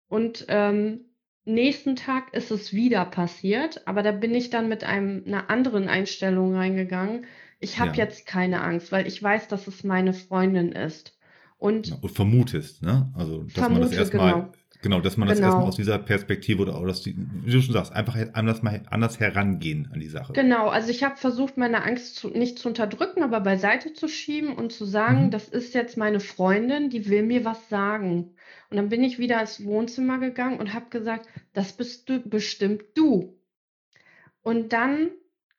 [0.08, 1.06] Und ähm,
[1.44, 5.88] nächsten Tag ist es wieder passiert, aber da bin ich dann mit einem, einer anderen
[5.88, 7.26] Einstellung reingegangen.
[7.58, 8.04] Ich habe ja.
[8.04, 11.18] jetzt keine Angst, weil ich weiß, dass es meine Freundin ist.
[11.58, 13.12] Und, und vermutest, ne?
[13.14, 14.52] Also, dass vermute, man das erstmal genau.
[14.82, 15.48] Genau, dass man das genau.
[15.48, 19.20] erstmal aus dieser Perspektive oder, oder die, wie du schon sagst, einfach anders, mal, anders
[19.20, 20.32] herangehen an die Sache.
[20.32, 24.54] Genau, also ich habe versucht, meine Angst zu, nicht zu unterdrücken, aber beiseite zu schieben
[24.54, 25.30] und zu sagen, mhm.
[25.30, 28.34] das ist jetzt meine Freundin, die will mir was sagen.
[28.70, 32.82] Und dann bin ich wieder ins Wohnzimmer gegangen und habe gesagt, das bist du bestimmt
[32.94, 33.36] du.
[34.42, 35.10] Und dann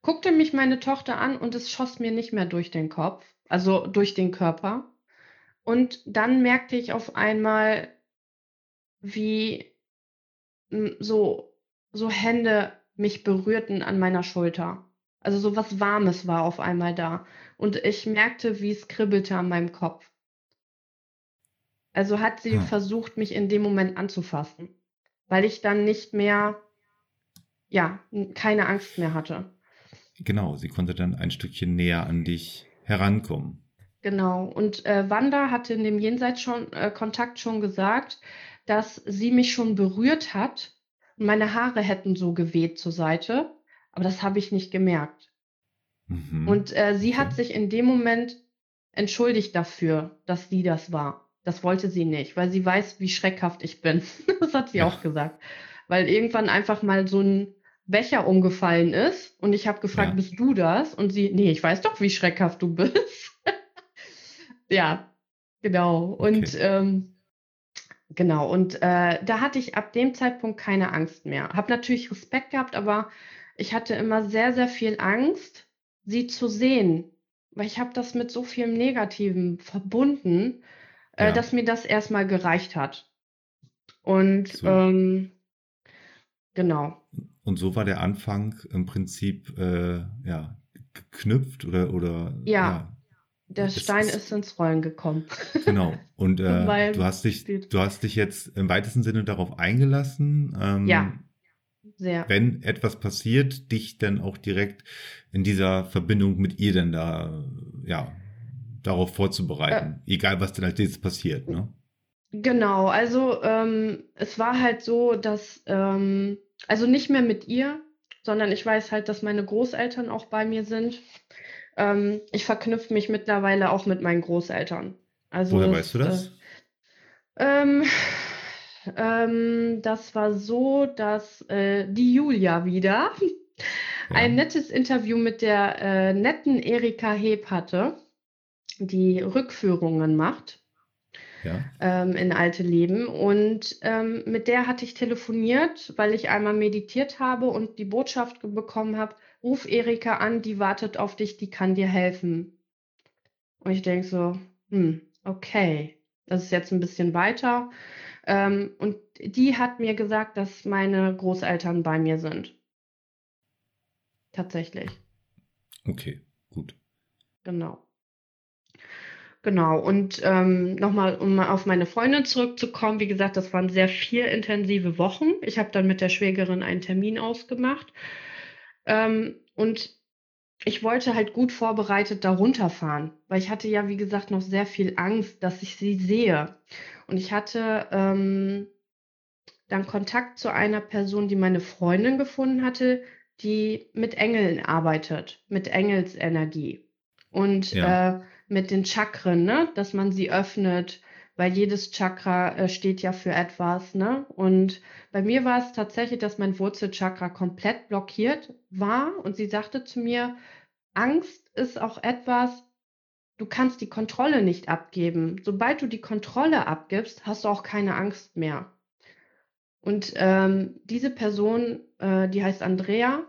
[0.02, 3.86] guckte mich meine Tochter an und es schoss mir nicht mehr durch den Kopf, also
[3.86, 4.86] durch den Körper.
[5.64, 7.90] Und dann merkte ich auf einmal,
[9.02, 9.72] wie
[10.70, 11.54] hm, so,
[11.92, 14.86] so Hände mich berührten an meiner Schulter.
[15.20, 17.26] Also so was Warmes war auf einmal da.
[17.58, 20.10] Und ich merkte, wie es kribbelte an meinem Kopf.
[21.94, 22.62] Also hat sie hm.
[22.62, 24.70] versucht, mich in dem Moment anzufassen,
[25.28, 26.62] weil ich dann nicht mehr,
[27.68, 28.00] ja,
[28.34, 29.54] keine Angst mehr hatte.
[30.20, 33.64] Genau, sie konnte dann ein Stückchen näher an dich herankommen.
[34.02, 34.46] Genau.
[34.46, 38.20] Und äh, Wanda hatte in dem Jenseits schon äh, Kontakt schon gesagt,
[38.72, 40.72] dass sie mich schon berührt hat.
[41.18, 43.52] Meine Haare hätten so geweht zur Seite,
[43.92, 45.34] aber das habe ich nicht gemerkt.
[46.08, 46.48] Mhm.
[46.48, 47.18] Und äh, sie okay.
[47.18, 48.38] hat sich in dem Moment
[48.94, 51.30] entschuldigt dafür, dass sie das war.
[51.44, 54.04] Das wollte sie nicht, weil sie weiß, wie schreckhaft ich bin.
[54.40, 54.88] das hat sie ja.
[54.88, 55.44] auch gesagt.
[55.90, 57.54] Weil irgendwann einfach mal so ein
[57.88, 60.16] Becher umgefallen ist und ich habe gefragt, ja.
[60.16, 60.96] bist du das?
[60.96, 62.96] Und sie, nee, ich weiß doch, wie schreckhaft du bist.
[64.70, 65.12] ja,
[65.62, 66.14] genau.
[66.14, 66.24] Okay.
[66.24, 67.21] Und ähm,
[68.16, 71.50] Genau, und äh, da hatte ich ab dem Zeitpunkt keine Angst mehr.
[71.50, 73.10] Hab natürlich Respekt gehabt, aber
[73.56, 75.68] ich hatte immer sehr, sehr viel Angst,
[76.04, 77.06] sie zu sehen,
[77.52, 80.64] weil ich habe das mit so vielem Negativen verbunden,
[81.16, 81.32] äh, ja.
[81.32, 83.10] dass mir das erstmal gereicht hat.
[84.02, 84.68] Und so.
[84.68, 85.32] ähm,
[86.54, 87.02] genau.
[87.44, 90.58] Und so war der Anfang im Prinzip äh, ja
[90.94, 92.54] geknüpft oder oder ja.
[92.54, 92.98] ja
[93.56, 95.26] der Stein ist, ist, ins Rollen gekommen.
[95.66, 95.94] Genau.
[96.16, 100.58] Und äh, du hast dich, du hast dich jetzt im weitesten Sinne darauf eingelassen.
[100.60, 101.14] Ähm, ja.
[101.96, 102.26] Sehr.
[102.28, 104.84] Wenn etwas passiert, dich dann auch direkt
[105.32, 107.46] in dieser Verbindung mit ihr dann da,
[107.86, 108.12] ja,
[108.84, 110.02] darauf vorzubereiten.
[110.08, 111.72] Äh, Egal, was denn als nächstes passiert, ne?
[112.32, 112.88] Genau.
[112.88, 116.38] Also, ähm, es war halt so, dass, ähm,
[116.68, 117.82] also nicht mehr mit ihr,
[118.24, 121.02] sondern ich weiß halt, dass meine Großeltern auch bei mir sind.
[121.82, 124.96] Ähm, ich verknüpfe mich mittlerweile auch mit meinen Großeltern.
[125.32, 126.32] Also Woher das, weißt du das?
[127.36, 127.84] Äh, ähm,
[128.96, 134.16] ähm, das war so, dass äh, die Julia wieder ja.
[134.16, 137.98] ein nettes Interview mit der äh, netten Erika Heb hatte,
[138.78, 140.60] die Rückführungen macht.
[141.44, 141.64] Ja.
[141.80, 143.08] Ähm, in alte Leben.
[143.08, 148.42] Und ähm, mit der hatte ich telefoniert, weil ich einmal meditiert habe und die Botschaft
[148.44, 152.58] bekommen habe, ruf Erika an, die wartet auf dich, die kann dir helfen.
[153.60, 154.40] Und ich denke so,
[154.70, 157.70] hm, okay, das ist jetzt ein bisschen weiter.
[158.26, 162.56] Ähm, und die hat mir gesagt, dass meine Großeltern bei mir sind.
[164.32, 164.90] Tatsächlich.
[165.88, 166.22] Okay,
[166.54, 166.76] gut.
[167.44, 167.86] Genau.
[169.44, 174.28] Genau, und ähm, nochmal, um auf meine Freundin zurückzukommen, wie gesagt, das waren sehr vier
[174.32, 175.32] intensive Wochen.
[175.42, 177.92] Ich habe dann mit der Schwägerin einen Termin ausgemacht.
[178.86, 179.96] Ähm, und
[180.64, 184.66] ich wollte halt gut vorbereitet da runterfahren, weil ich hatte ja, wie gesagt, noch sehr
[184.66, 186.56] viel Angst, dass ich sie sehe.
[187.08, 188.68] Und ich hatte ähm,
[189.68, 193.04] dann Kontakt zu einer Person, die meine Freundin gefunden hatte,
[193.40, 196.86] die mit Engeln arbeitet, mit Engelsenergie.
[197.32, 198.18] Und ja.
[198.18, 199.70] äh, mit den Chakren, ne?
[199.76, 201.02] dass man sie öffnet,
[201.36, 203.96] weil jedes Chakra äh, steht ja für etwas.
[203.96, 204.26] Ne?
[204.30, 209.84] Und bei mir war es tatsächlich, dass mein Wurzelchakra komplett blockiert war und sie sagte
[209.84, 210.36] zu mir,
[210.94, 212.64] Angst ist auch etwas,
[213.38, 215.42] du kannst die Kontrolle nicht abgeben.
[215.44, 218.72] Sobald du die Kontrolle abgibst, hast du auch keine Angst mehr.
[219.82, 223.26] Und ähm, diese Person, äh, die heißt Andrea,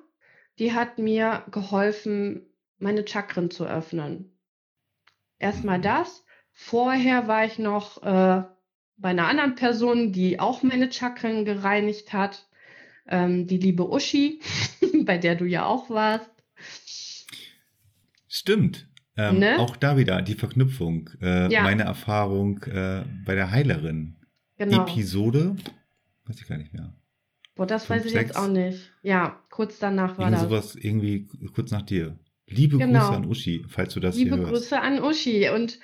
[0.59, 2.47] die hat mir geholfen,
[2.79, 4.37] meine Chakren zu öffnen.
[5.39, 6.25] Erstmal das.
[6.53, 8.43] Vorher war ich noch äh,
[8.97, 12.47] bei einer anderen Person, die auch meine Chakren gereinigt hat.
[13.09, 14.41] Ähm, die liebe Uschi,
[15.05, 16.31] bei der du ja auch warst.
[18.29, 18.89] Stimmt.
[19.17, 19.59] Ähm, ne?
[19.59, 21.11] Auch da wieder die Verknüpfung.
[21.21, 21.63] Äh, ja.
[21.63, 24.17] Meine Erfahrung äh, bei der Heilerin.
[24.57, 24.83] Genau.
[24.83, 25.57] Episode,
[26.27, 26.95] weiß ich gar nicht mehr.
[27.55, 28.29] Boah, das Fünf, weiß ich sechs.
[28.29, 28.91] jetzt auch nicht.
[29.03, 30.43] Ja, kurz danach war Irgend das.
[30.49, 32.19] sowas irgendwie kurz nach dir.
[32.47, 33.01] Liebe genau.
[33.01, 34.53] Grüße an Uschi, falls du das Liebe hier hörst.
[34.53, 35.49] Grüße an Uschi.
[35.51, 35.79] Und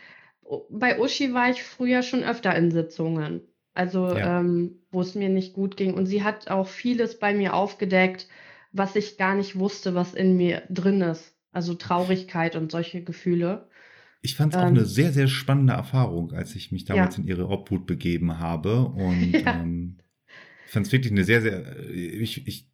[0.70, 3.42] bei Uschi war ich früher schon öfter in Sitzungen.
[3.74, 4.40] Also, ja.
[4.40, 5.94] ähm, wo es mir nicht gut ging.
[5.94, 8.26] Und sie hat auch vieles bei mir aufgedeckt,
[8.72, 11.36] was ich gar nicht wusste, was in mir drin ist.
[11.52, 13.68] Also Traurigkeit und solche Gefühle.
[14.20, 17.22] Ich fand es ähm, auch eine sehr, sehr spannende Erfahrung, als ich mich damals ja.
[17.22, 18.84] in ihre Obhut begeben habe.
[18.84, 19.60] Und ja.
[19.60, 19.98] ähm,
[20.66, 21.88] ich fand es wirklich eine sehr, sehr.
[21.90, 22.68] Ich, ich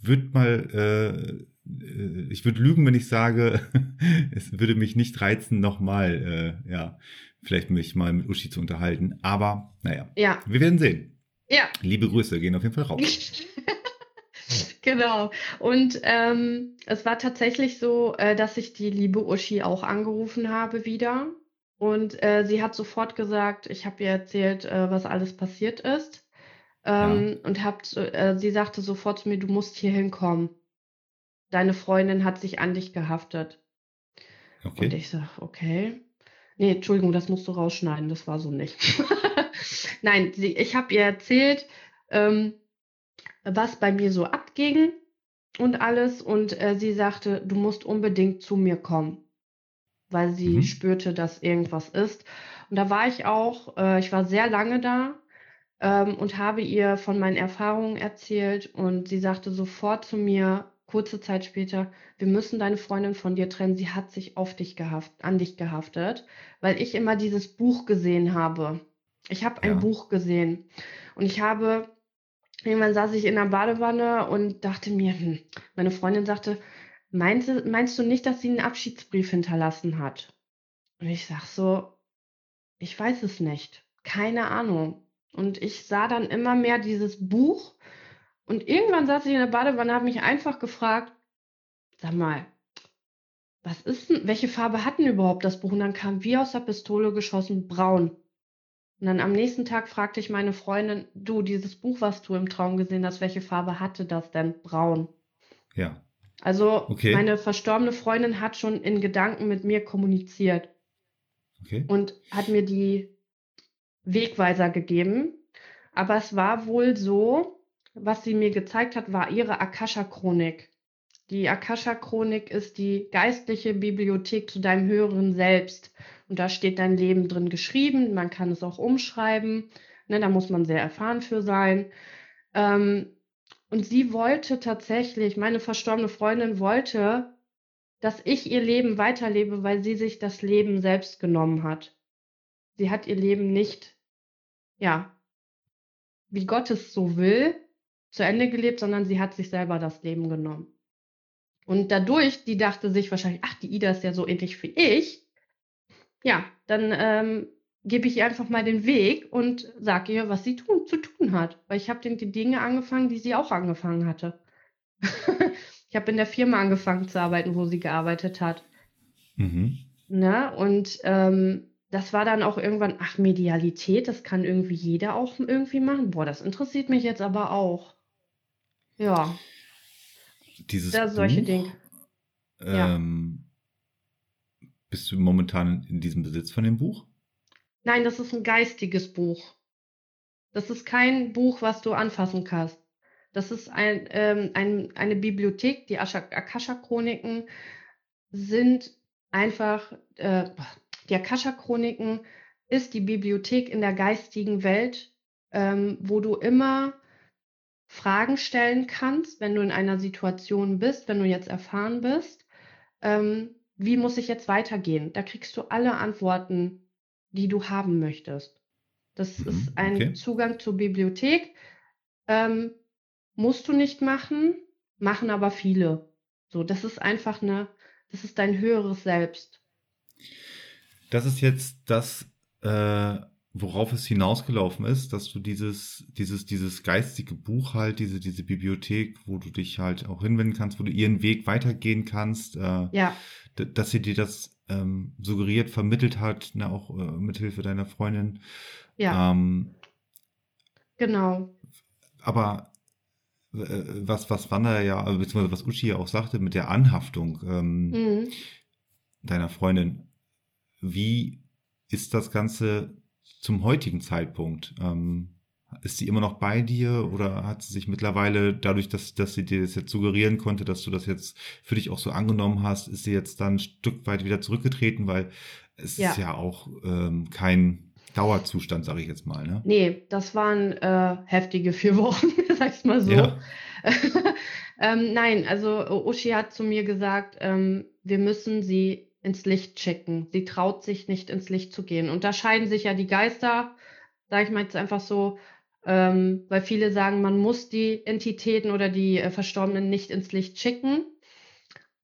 [0.00, 3.60] würde mal äh, äh, ich würde lügen, wenn ich sage,
[4.34, 6.98] es würde mich nicht reizen, nochmal, äh, ja,
[7.42, 9.18] vielleicht mich mal mit Uschi zu unterhalten.
[9.22, 10.40] Aber naja, ja.
[10.46, 11.20] wir werden sehen.
[11.48, 11.68] Ja.
[11.80, 13.42] Liebe Grüße, gehen auf jeden Fall raus.
[14.82, 15.30] genau.
[15.58, 20.84] Und ähm, es war tatsächlich so, äh, dass ich die liebe Uschi auch angerufen habe
[20.84, 21.28] wieder.
[21.78, 26.24] Und äh, sie hat sofort gesagt, ich habe ihr erzählt, äh, was alles passiert ist.
[26.84, 27.48] Ähm, ja.
[27.48, 30.50] Und hab, äh, sie sagte sofort zu mir, du musst hier hinkommen
[31.52, 33.60] deine Freundin hat sich an dich gehaftet.
[34.64, 34.86] Okay.
[34.86, 36.00] Und ich sage, okay.
[36.56, 38.76] Nee, Entschuldigung, das musst du rausschneiden, das war so nicht.
[40.02, 41.66] Nein, ich habe ihr erzählt,
[42.10, 42.54] ähm,
[43.44, 44.92] was bei mir so abging
[45.58, 46.22] und alles.
[46.22, 49.24] Und äh, sie sagte, du musst unbedingt zu mir kommen,
[50.10, 50.62] weil sie mhm.
[50.62, 52.24] spürte, dass irgendwas ist.
[52.70, 55.14] Und da war ich auch, äh, ich war sehr lange da
[55.80, 58.72] ähm, und habe ihr von meinen Erfahrungen erzählt.
[58.74, 63.48] Und sie sagte sofort zu mir, kurze Zeit später, wir müssen deine Freundin von dir
[63.48, 66.26] trennen, sie hat sich auf dich gehaft, an dich gehaftet,
[66.60, 68.80] weil ich immer dieses Buch gesehen habe.
[69.30, 69.78] Ich habe ein ja.
[69.78, 70.68] Buch gesehen
[71.14, 71.88] und ich habe,
[72.62, 75.38] irgendwann saß ich in der Badewanne und dachte mir, hm,
[75.76, 76.58] meine Freundin sagte,
[77.10, 80.34] meinst, meinst du nicht, dass sie einen Abschiedsbrief hinterlassen hat?
[81.00, 81.94] Und ich sag so,
[82.78, 85.06] ich weiß es nicht, keine Ahnung.
[85.32, 87.74] Und ich sah dann immer mehr dieses Buch
[88.46, 91.12] und irgendwann saß ich in der Badewanne, habe mich einfach gefragt,
[91.98, 92.46] sag mal,
[93.62, 95.72] was ist denn, welche Farbe hat denn überhaupt das Buch?
[95.72, 98.10] Und dann kam wie aus der Pistole geschossen, braun.
[99.00, 102.48] Und dann am nächsten Tag fragte ich meine Freundin, du, dieses Buch, was du im
[102.48, 104.60] Traum gesehen hast, welche Farbe hatte das denn?
[104.62, 105.08] Braun.
[105.74, 106.00] Ja.
[106.40, 107.12] Also okay.
[107.12, 110.68] meine verstorbene Freundin hat schon in Gedanken mit mir kommuniziert.
[111.64, 111.84] Okay.
[111.86, 113.16] Und hat mir die
[114.04, 115.34] Wegweiser gegeben.
[115.94, 117.61] Aber es war wohl so,
[117.94, 120.70] was sie mir gezeigt hat, war ihre Akasha-Chronik.
[121.30, 125.92] Die Akasha-Chronik ist die geistliche Bibliothek zu deinem höheren Selbst.
[126.28, 128.14] Und da steht dein Leben drin geschrieben.
[128.14, 129.70] Man kann es auch umschreiben.
[130.08, 131.90] Ne, da muss man sehr erfahren für sein.
[132.54, 133.16] Ähm,
[133.70, 137.32] und sie wollte tatsächlich, meine verstorbene Freundin wollte,
[138.00, 141.96] dass ich ihr Leben weiterlebe, weil sie sich das Leben selbst genommen hat.
[142.76, 143.96] Sie hat ihr Leben nicht,
[144.78, 145.14] ja,
[146.28, 147.54] wie Gott es so will,
[148.12, 150.68] zu Ende gelebt, sondern sie hat sich selber das Leben genommen.
[151.66, 155.26] Und dadurch, die dachte sich wahrscheinlich, ach, die Ida ist ja so ähnlich wie ich.
[156.22, 157.46] Ja, dann ähm,
[157.84, 161.32] gebe ich ihr einfach mal den Weg und sage ihr, was sie tun, zu tun
[161.32, 161.58] hat.
[161.68, 164.40] Weil ich habe die Dinge angefangen, die sie auch angefangen hatte.
[165.90, 168.62] ich habe in der Firma angefangen zu arbeiten, wo sie gearbeitet hat.
[169.36, 169.78] Mhm.
[170.08, 170.54] Ne?
[170.54, 175.80] Und ähm, das war dann auch irgendwann, ach, Medialität, das kann irgendwie jeder auch irgendwie
[175.80, 176.10] machen.
[176.10, 177.94] Boah, das interessiert mich jetzt aber auch.
[179.02, 179.36] Ja.
[180.70, 181.72] Dieses Da solche Buch, Dinge.
[182.62, 182.94] Ja.
[182.94, 183.44] ähm,
[184.90, 187.06] bist du momentan in diesem Besitz von dem Buch?
[187.82, 189.56] Nein, das ist ein geistiges Buch.
[190.52, 192.78] Das ist kein Buch, was du anfassen kannst.
[193.32, 195.86] Das ist ein, ähm, ein, eine Bibliothek.
[195.88, 197.48] Die Asha- Akasha-Chroniken
[198.30, 198.92] sind
[199.30, 200.50] einfach, äh,
[201.08, 202.20] die Akasha-Chroniken
[202.68, 205.12] ist die Bibliothek in der geistigen Welt,
[205.50, 206.92] ähm, wo du immer
[207.92, 212.46] Fragen stellen kannst, wenn du in einer Situation bist, wenn du jetzt erfahren bist,
[213.02, 215.12] ähm, wie muss ich jetzt weitergehen?
[215.12, 216.88] Da kriegst du alle Antworten,
[217.32, 218.58] die du haben möchtest.
[219.14, 220.14] Das Mhm, ist ein okay.
[220.14, 221.54] Zugang zur Bibliothek.
[222.28, 222.72] Ähm,
[223.34, 224.54] musst du nicht machen,
[224.96, 226.08] machen aber viele.
[226.48, 227.68] So, das ist einfach eine,
[228.10, 229.60] das ist dein höheres Selbst.
[231.10, 232.24] Das ist jetzt das,
[232.62, 233.18] äh,
[233.54, 239.18] worauf es hinausgelaufen ist, dass du dieses, dieses, dieses geistige Buch halt, diese, diese Bibliothek,
[239.26, 243.16] wo du dich halt auch hinwenden kannst, wo du ihren Weg weitergehen kannst, äh, Ja,
[243.56, 248.40] dass sie dir das ähm, suggeriert, vermittelt hat, ne, auch äh, mithilfe deiner Freundin.
[248.96, 249.74] ja, Ähm,
[250.96, 251.50] genau.
[252.22, 252.72] aber
[253.54, 253.58] äh,
[254.02, 257.90] was, was Wanda ja, äh, beziehungsweise was Uschi ja auch sagte mit der Anhaftung ähm,
[257.90, 258.28] Mhm.
[259.22, 260.08] deiner Freundin,
[260.80, 261.42] wie
[261.88, 262.96] ist das Ganze
[263.40, 264.74] zum heutigen Zeitpunkt?
[264.80, 265.28] Ähm,
[265.82, 269.44] ist sie immer noch bei dir oder hat sie sich mittlerweile, dadurch, dass, dass sie
[269.44, 272.88] dir das jetzt suggerieren konnte, dass du das jetzt für dich auch so angenommen hast,
[272.88, 275.30] ist sie jetzt dann ein Stück weit wieder zurückgetreten, weil
[275.76, 276.10] es Ja.
[276.10, 279.46] ist ja auch ähm, kein Dauerzustand, sage ich jetzt mal.
[279.46, 279.62] Ne?
[279.64, 282.26] Nee, das waren äh, heftige vier Wochen,
[282.58, 283.10] sag ich mal so.
[283.12, 283.38] Ja.
[284.78, 290.28] ähm, nein, also Uschi hat zu mir gesagt, ähm, wir müssen sie ins Licht schicken.
[290.32, 292.10] Sie traut sich nicht ins Licht zu gehen.
[292.10, 293.74] Und da scheiden sich ja die Geister,
[294.28, 295.38] sage ich mal jetzt einfach so,
[295.84, 300.58] ähm, weil viele sagen, man muss die Entitäten oder die äh, Verstorbenen nicht ins Licht
[300.58, 301.04] schicken.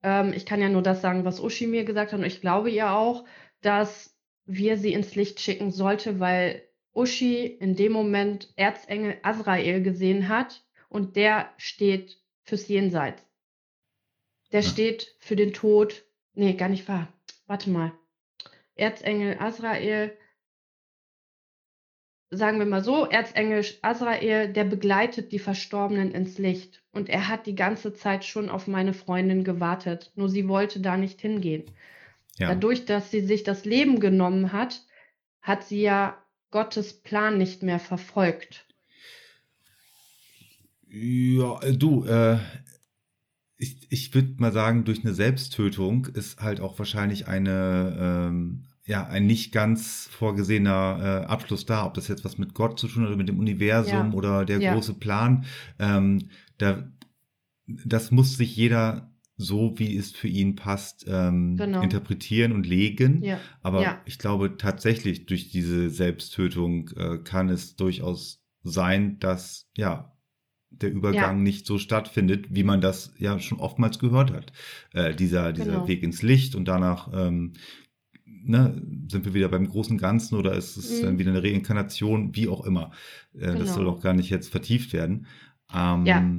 [0.02, 2.20] Ähm, ich kann ja nur das sagen, was Uschi mir gesagt hat.
[2.20, 3.24] Und ich glaube ihr auch,
[3.60, 4.16] dass
[4.46, 6.62] wir sie ins Licht schicken sollte, weil
[6.94, 13.22] Uschi in dem Moment Erzengel Azrael gesehen hat und der steht fürs Jenseits.
[14.52, 14.68] Der Ja.
[14.68, 16.04] steht für den Tod.
[16.38, 17.12] Nee, gar nicht wahr.
[17.48, 17.90] Warte mal.
[18.76, 20.16] Erzengel Azrael,
[22.30, 26.80] sagen wir mal so, Erzengel Azrael, der begleitet die Verstorbenen ins Licht.
[26.92, 30.12] Und er hat die ganze Zeit schon auf meine Freundin gewartet.
[30.14, 31.64] Nur sie wollte da nicht hingehen.
[32.36, 32.50] Ja.
[32.50, 34.82] Dadurch, dass sie sich das Leben genommen hat,
[35.42, 36.22] hat sie ja
[36.52, 38.64] Gottes Plan nicht mehr verfolgt.
[40.86, 42.38] Ja, äh, du, äh,
[43.58, 47.96] ich, ich würde mal sagen, durch eine Selbsttötung ist halt auch wahrscheinlich eine,
[48.30, 52.78] ähm, ja, ein nicht ganz vorgesehener äh, Abschluss da, ob das jetzt was mit Gott
[52.78, 54.12] zu tun hat oder mit dem Universum Ja.
[54.12, 54.72] oder der Ja.
[54.72, 55.44] große Plan.
[55.78, 56.88] Ähm, da,
[57.66, 61.82] das muss sich jeder so, wie es für ihn passt, ähm, Genau.
[61.82, 63.22] interpretieren und legen.
[63.24, 70.12] Ja, Aber ich glaube tatsächlich durch diese Selbsttötung äh, kann es durchaus sein, dass ja
[70.70, 71.42] der Übergang Ja.
[71.42, 74.52] nicht so stattfindet, wie man das ja schon oftmals gehört hat.
[74.92, 75.88] Äh, dieser dieser Genau.
[75.88, 77.54] Weg ins Licht und danach ähm,
[78.24, 81.06] ne, sind wir wieder beim großen Ganzen oder ist es Mhm.
[81.06, 82.92] dann wieder eine Reinkarnation, wie auch immer.
[83.34, 83.72] Äh, Das Genau.
[83.74, 85.26] soll auch gar nicht jetzt vertieft werden.
[85.74, 86.30] Ähm, Ja.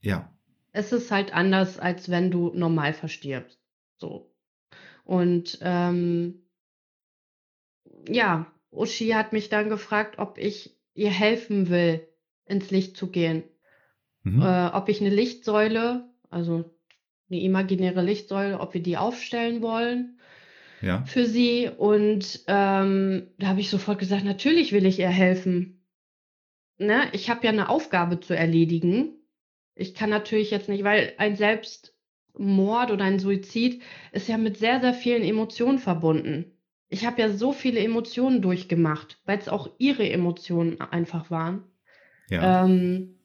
[0.00, 0.32] Ja.
[0.72, 3.58] es ist halt anders, als wenn du normal verstirbst.
[3.96, 4.34] So.
[5.04, 6.42] Und ähm,
[8.08, 12.06] ja, Uschi hat mich dann gefragt, ob ich ihr helfen will,
[12.46, 13.44] ins Licht zu gehen.
[14.22, 14.42] Mhm.
[14.42, 16.76] Äh, ob ich eine Lichtsäule, also
[17.30, 20.18] eine imaginäre Lichtsäule, ob wir die aufstellen wollen.
[20.84, 21.02] ja.
[21.04, 25.84] für sie und ähm, da habe ich sofort gesagt, natürlich will ich ihr helfen.
[26.78, 27.08] Ne?
[27.12, 29.14] Ich habe ja eine Aufgabe zu erledigen.
[29.74, 33.82] Ich kann natürlich jetzt nicht, weil ein Selbstmord oder ein Suizid
[34.12, 36.58] ist ja mit sehr, sehr vielen Emotionen verbunden.
[36.88, 41.64] Ich habe ja so viele Emotionen durchgemacht, weil es auch ihre Emotionen einfach waren.
[42.28, 42.64] Ja.
[42.64, 43.16] Ähm,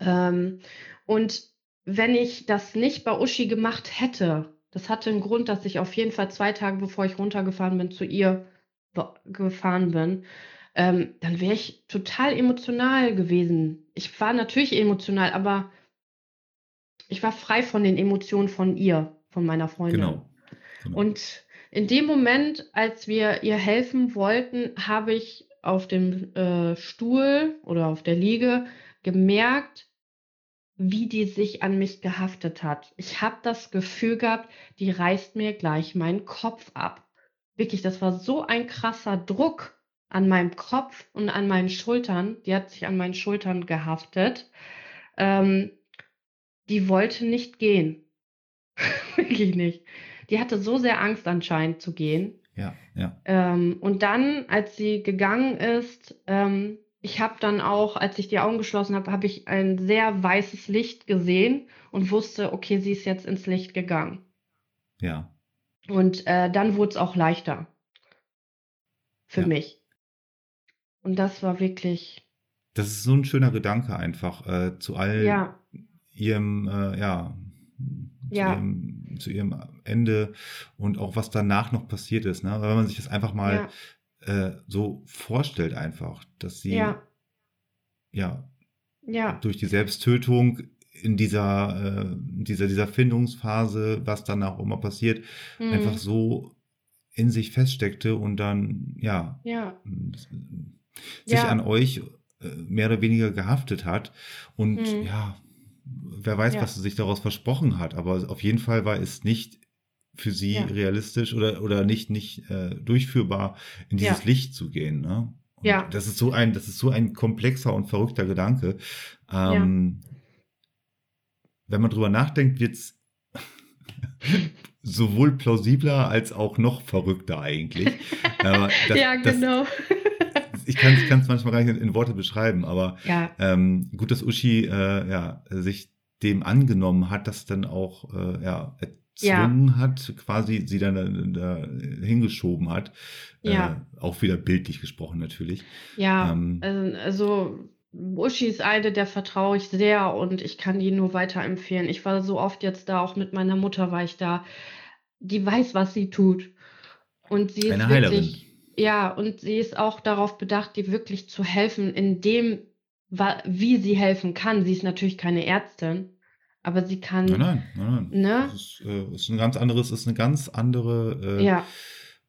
[0.00, 0.60] ähm,
[1.06, 1.48] und
[1.84, 5.92] wenn ich das nicht bei Uschi gemacht hätte, das hatte einen Grund, dass ich auf
[5.94, 8.46] jeden Fall zwei Tage bevor ich runtergefahren bin, zu ihr
[9.24, 10.24] gefahren bin,
[10.74, 13.86] ähm, dann wäre ich total emotional gewesen.
[13.94, 15.70] Ich war natürlich emotional, aber
[17.08, 20.00] ich war frei von den Emotionen von ihr, von meiner Freundin.
[20.00, 20.26] genau.
[20.82, 20.98] genau.
[20.98, 27.58] Und in dem Moment, als wir ihr helfen wollten, habe ich auf dem äh, Stuhl
[27.62, 28.66] oder auf der Liege
[29.02, 29.88] gemerkt,
[30.76, 32.92] wie die sich an mich gehaftet hat.
[32.96, 37.06] Ich habe das Gefühl gehabt, die reißt mir gleich meinen Kopf ab.
[37.56, 42.42] Wirklich, das war so ein krasser Druck an meinem Kopf und an meinen Schultern.
[42.44, 44.50] Die hat sich an meinen Schultern gehaftet.
[45.16, 45.70] Ähm,
[46.68, 48.04] die wollte nicht gehen.
[49.16, 49.84] Wirklich nicht.
[50.30, 52.40] Die hatte so sehr Angst anscheinend zu gehen.
[52.56, 53.20] Ja, ja.
[53.24, 58.38] Ähm, und dann, als sie gegangen ist, ähm, ich habe dann auch, als ich die
[58.38, 63.04] Augen geschlossen habe, habe ich ein sehr weißes Licht gesehen und wusste, okay, sie ist
[63.04, 64.24] jetzt ins Licht gegangen.
[65.00, 65.30] Ja.
[65.88, 67.66] Und äh, dann wurde es auch leichter
[69.26, 69.46] für Ja.
[69.46, 69.82] mich.
[71.02, 72.26] Und das war wirklich,
[72.72, 75.58] Das ist so ein schöner Gedanke einfach äh, zu all ja,
[76.10, 77.36] ihrem, äh, ja,
[78.30, 78.54] Ja.
[78.54, 79.54] ihrem, zu ihrem
[79.84, 80.32] Ende
[80.76, 82.44] und auch was danach noch passiert ist.
[82.44, 82.50] Ne?
[82.60, 83.68] Wenn man sich das einfach mal
[84.26, 87.02] ja, äh, so vorstellt einfach, dass sie ja,
[88.12, 88.48] ja
[89.06, 90.60] ja, durch die Selbsttötung
[91.02, 95.24] in dieser, äh, dieser, dieser Findungsphase, was danach immer passiert,
[95.58, 96.54] hm, einfach so
[97.12, 99.76] in sich feststeckte und dann, ja, ja,
[101.26, 102.02] sich an euch
[102.40, 104.12] äh, mehr oder weniger gehaftet hat.
[104.56, 105.06] Und Mhm.
[105.06, 105.36] ja,
[106.18, 106.62] wer weiß, Ja.
[106.62, 107.94] was sie sich daraus versprochen hat.
[107.94, 109.58] Aber auf jeden Fall war es nicht
[110.16, 110.64] für sie Ja.
[110.64, 113.56] realistisch oder, oder nicht, nicht äh, durchführbar,
[113.88, 114.24] in dieses Ja.
[114.26, 115.00] Licht zu gehen.
[115.00, 115.34] Ne?
[115.56, 115.88] Und Ja.
[115.90, 118.76] Das ist so ein, das ist so ein komplexer und verrückter Gedanke.
[119.32, 120.00] Ähm,
[121.66, 123.00] Wenn man drüber nachdenkt, wird's
[124.82, 127.88] sowohl plausibler als auch noch verrückter eigentlich.
[128.44, 129.66] Das, ja, das, genau.
[130.66, 134.22] ich kann es manchmal gar nicht in, in Worte beschreiben, aber ja, ähm, gut, dass
[134.22, 135.93] Uschi äh, ja, sich
[136.24, 141.64] dem angenommen hat, das dann auch äh, ja, erzwungen hat, quasi sie dann äh, da
[142.04, 142.92] hingeschoben hat.
[143.42, 143.84] Ja.
[143.96, 145.62] Äh, auch wieder bildlich gesprochen natürlich.
[145.96, 146.32] ja.
[146.32, 147.58] Ähm, Also, also
[147.92, 151.88] Uschi ist eine, der vertraue ich sehr und ich kann die nur weiterempfehlen.
[151.88, 154.44] Ich war so oft jetzt da, auch mit meiner Mutter war ich da.
[155.20, 156.50] Die weiß, was sie tut.
[157.28, 158.12] Und sie ist Eine Heilerin.
[158.24, 158.46] wirklich,
[158.76, 162.58] ja, und sie ist auch darauf bedacht, dir wirklich zu helfen, in dem,
[163.44, 164.64] wie sie helfen kann.
[164.64, 166.13] Sie ist natürlich keine Ärztin,
[166.64, 168.20] aber sie kann, Nein, nein, nein, nein.
[168.20, 168.48] ne?
[168.50, 171.64] Das ist, äh, ist ein ganz anderes, ist eine ganz andere äh, Ja,